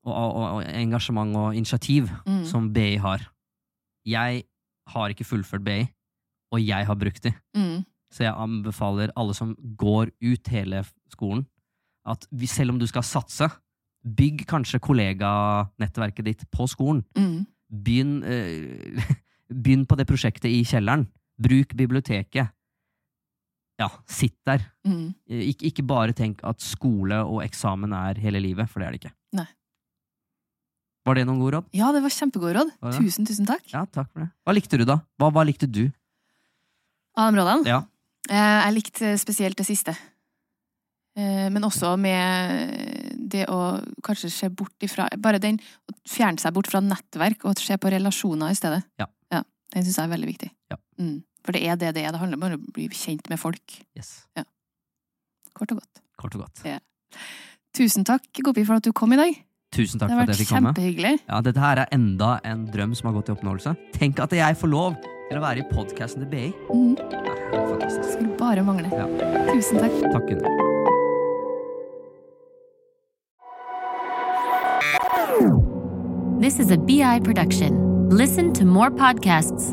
og, 0.08 0.14
og, 0.14 0.44
og 0.58 0.62
engasjement 0.72 1.36
og 1.36 1.54
initiativ 1.56 2.08
Mm. 2.26 2.44
som 2.44 2.72
BI 2.72 2.96
har. 2.96 3.28
Jeg 4.06 4.42
har 4.88 5.08
ikke 5.12 5.24
fullført 5.24 5.64
BI, 5.64 5.84
og 6.52 6.60
jeg 6.64 6.86
har 6.86 6.94
brukt 6.96 7.22
de. 7.24 7.32
Mm. 7.56 7.84
Så 8.12 8.24
jeg 8.24 8.34
anbefaler 8.36 9.10
alle 9.16 9.34
som 9.34 9.54
går 9.76 10.08
ut 10.24 10.48
hele 10.48 10.84
skolen, 11.12 11.46
at 12.08 12.24
selv 12.48 12.70
om 12.72 12.78
du 12.78 12.86
skal 12.86 13.02
satse, 13.04 13.48
bygg 14.16 14.46
kanskje 14.48 14.78
kolleganettverket 14.80 16.24
ditt 16.24 16.46
på 16.50 16.64
skolen. 16.70 17.02
Mm. 17.18 17.44
Begynn, 17.84 18.22
eh, 18.24 19.04
begynn 19.64 19.84
på 19.86 19.96
det 19.96 20.06
prosjektet 20.08 20.48
i 20.48 20.62
kjelleren. 20.64 21.04
Bruk 21.42 21.76
biblioteket. 21.76 22.48
Ja, 23.78 23.88
sitt 24.10 24.34
der. 24.48 24.64
Mm. 24.86 25.12
Ik 25.30 25.62
Ikke, 25.62 25.84
bare 25.86 26.12
tenk 26.16 26.40
at 26.46 26.60
skole 26.64 27.20
og 27.24 27.42
eksamen 27.44 27.92
er 27.94 28.18
hele 28.18 28.40
livet, 28.42 28.68
for 28.70 28.80
det 28.82 28.88
er 28.88 28.96
det 28.96 29.00
ikke. 29.04 29.14
Nei. 29.38 29.46
Var 31.06 31.14
det 31.14 31.24
noen 31.28 31.38
gode 31.40 31.54
råd? 31.56 31.68
Ja, 31.78 31.92
det 31.94 32.02
var 32.04 32.12
kjempegode 32.12 32.56
råd. 32.58 32.72
Var? 32.82 32.98
Tusen, 32.98 33.24
tusen 33.28 33.46
takk. 33.48 33.62
Ja, 33.72 33.84
takk 33.86 34.10
for 34.12 34.24
det. 34.26 34.30
Hva 34.44 34.54
likte 34.56 34.80
du, 34.80 34.84
da? 34.88 34.98
Hva, 35.20 35.30
hva 35.32 35.44
likte 35.46 35.68
du? 35.70 35.84
Av 37.18 37.30
de 37.32 37.38
rådene? 37.40 37.66
Ja. 37.70 37.78
Eh, 38.28 38.58
Jeg 38.66 38.74
likte 38.76 39.12
spesielt 39.18 39.56
det 39.56 39.66
siste. 39.66 39.94
Eh, 41.16 41.48
Men 41.50 41.62
også 41.64 41.94
med 41.98 43.30
det 43.30 43.46
å 43.48 43.78
kanskje 44.04 44.30
se 44.30 44.48
bort 44.48 44.74
ifra 44.84 45.08
Bare 45.18 45.38
den 45.42 45.58
å 45.88 45.94
fjerne 46.08 46.38
seg 46.40 46.52
bort 46.54 46.66
fra 46.70 46.80
nettverk 46.80 47.44
og 47.44 47.58
se 47.58 47.76
på 47.76 47.90
relasjoner 47.90 48.50
i 48.50 48.58
stedet. 48.58 48.82
Ja. 48.98 49.06
Den 49.68 49.84
syns 49.84 49.98
jeg 49.98 50.06
er 50.08 50.12
veldig 50.16 50.28
viktig. 50.30 50.46
Ja. 50.72 50.76
Mm. 50.98 51.16
For 51.48 51.56
det 51.56 51.64
er 51.64 51.78
det 51.80 51.94
det 51.96 52.02
er. 52.04 52.12
Det 52.12 52.20
handler 52.20 52.36
bare 52.42 52.58
om 52.58 52.64
å 52.68 52.72
bli 52.76 52.90
kjent 52.92 53.30
med 53.32 53.40
folk. 53.40 53.78
Yes. 53.96 54.26
Kort 55.56 55.72
og 55.72 55.80
godt. 55.80 56.02
Kort 56.20 56.34
og 56.36 56.42
godt. 56.44 56.60
Tusen 57.72 58.04
takk, 58.04 58.26
Gopi, 58.44 58.66
for 58.68 58.76
at 58.76 58.84
du 58.84 58.92
kom 58.92 59.14
i 59.16 59.16
dag. 59.16 59.32
Tusen 59.72 59.96
takk 59.96 60.12
for 60.12 60.26
at 60.26 60.34
jeg 60.34 60.42
fikk 60.42 60.52
komme. 60.52 60.74
Det 60.76 60.84
har 60.84 60.92
vært 60.92 61.00
kjempehyggelig. 61.00 61.14
Ja, 61.24 61.40
Dette 61.48 61.64
her 61.64 61.80
er 61.86 61.96
enda 61.96 62.34
en 62.44 62.66
drøm 62.68 62.92
som 62.98 63.08
har 63.08 63.16
gått 63.16 63.32
i 63.32 63.34
oppnåelse. 63.38 63.72
Tenk 63.96 64.20
at 64.20 64.36
jeg 64.36 64.60
får 64.60 64.72
lov 64.74 65.00
til 65.00 65.40
å 65.40 65.44
være 65.46 65.64
i 65.64 65.66
podkasten 65.72 66.26
til 66.26 66.30
BI. 66.34 66.52
Mm. 66.68 66.94
Det 67.00 67.64
fantastisk. 67.72 68.12
Skulle 68.18 68.36
bare 68.36 68.68
mangle. 68.68 68.92
Ja. 68.92 69.08
Tusen 69.48 69.80
takk. 69.80 69.96
Takk, 70.12 70.28
Gunnar. 70.28 70.52
This 76.44 76.60
is 76.60 76.70
a 76.70 76.76
BI 76.76 77.20
production. 77.24 78.08
Listen 78.12 78.52
to 78.52 78.66
more 78.68 78.90
podcasts. 78.90 79.72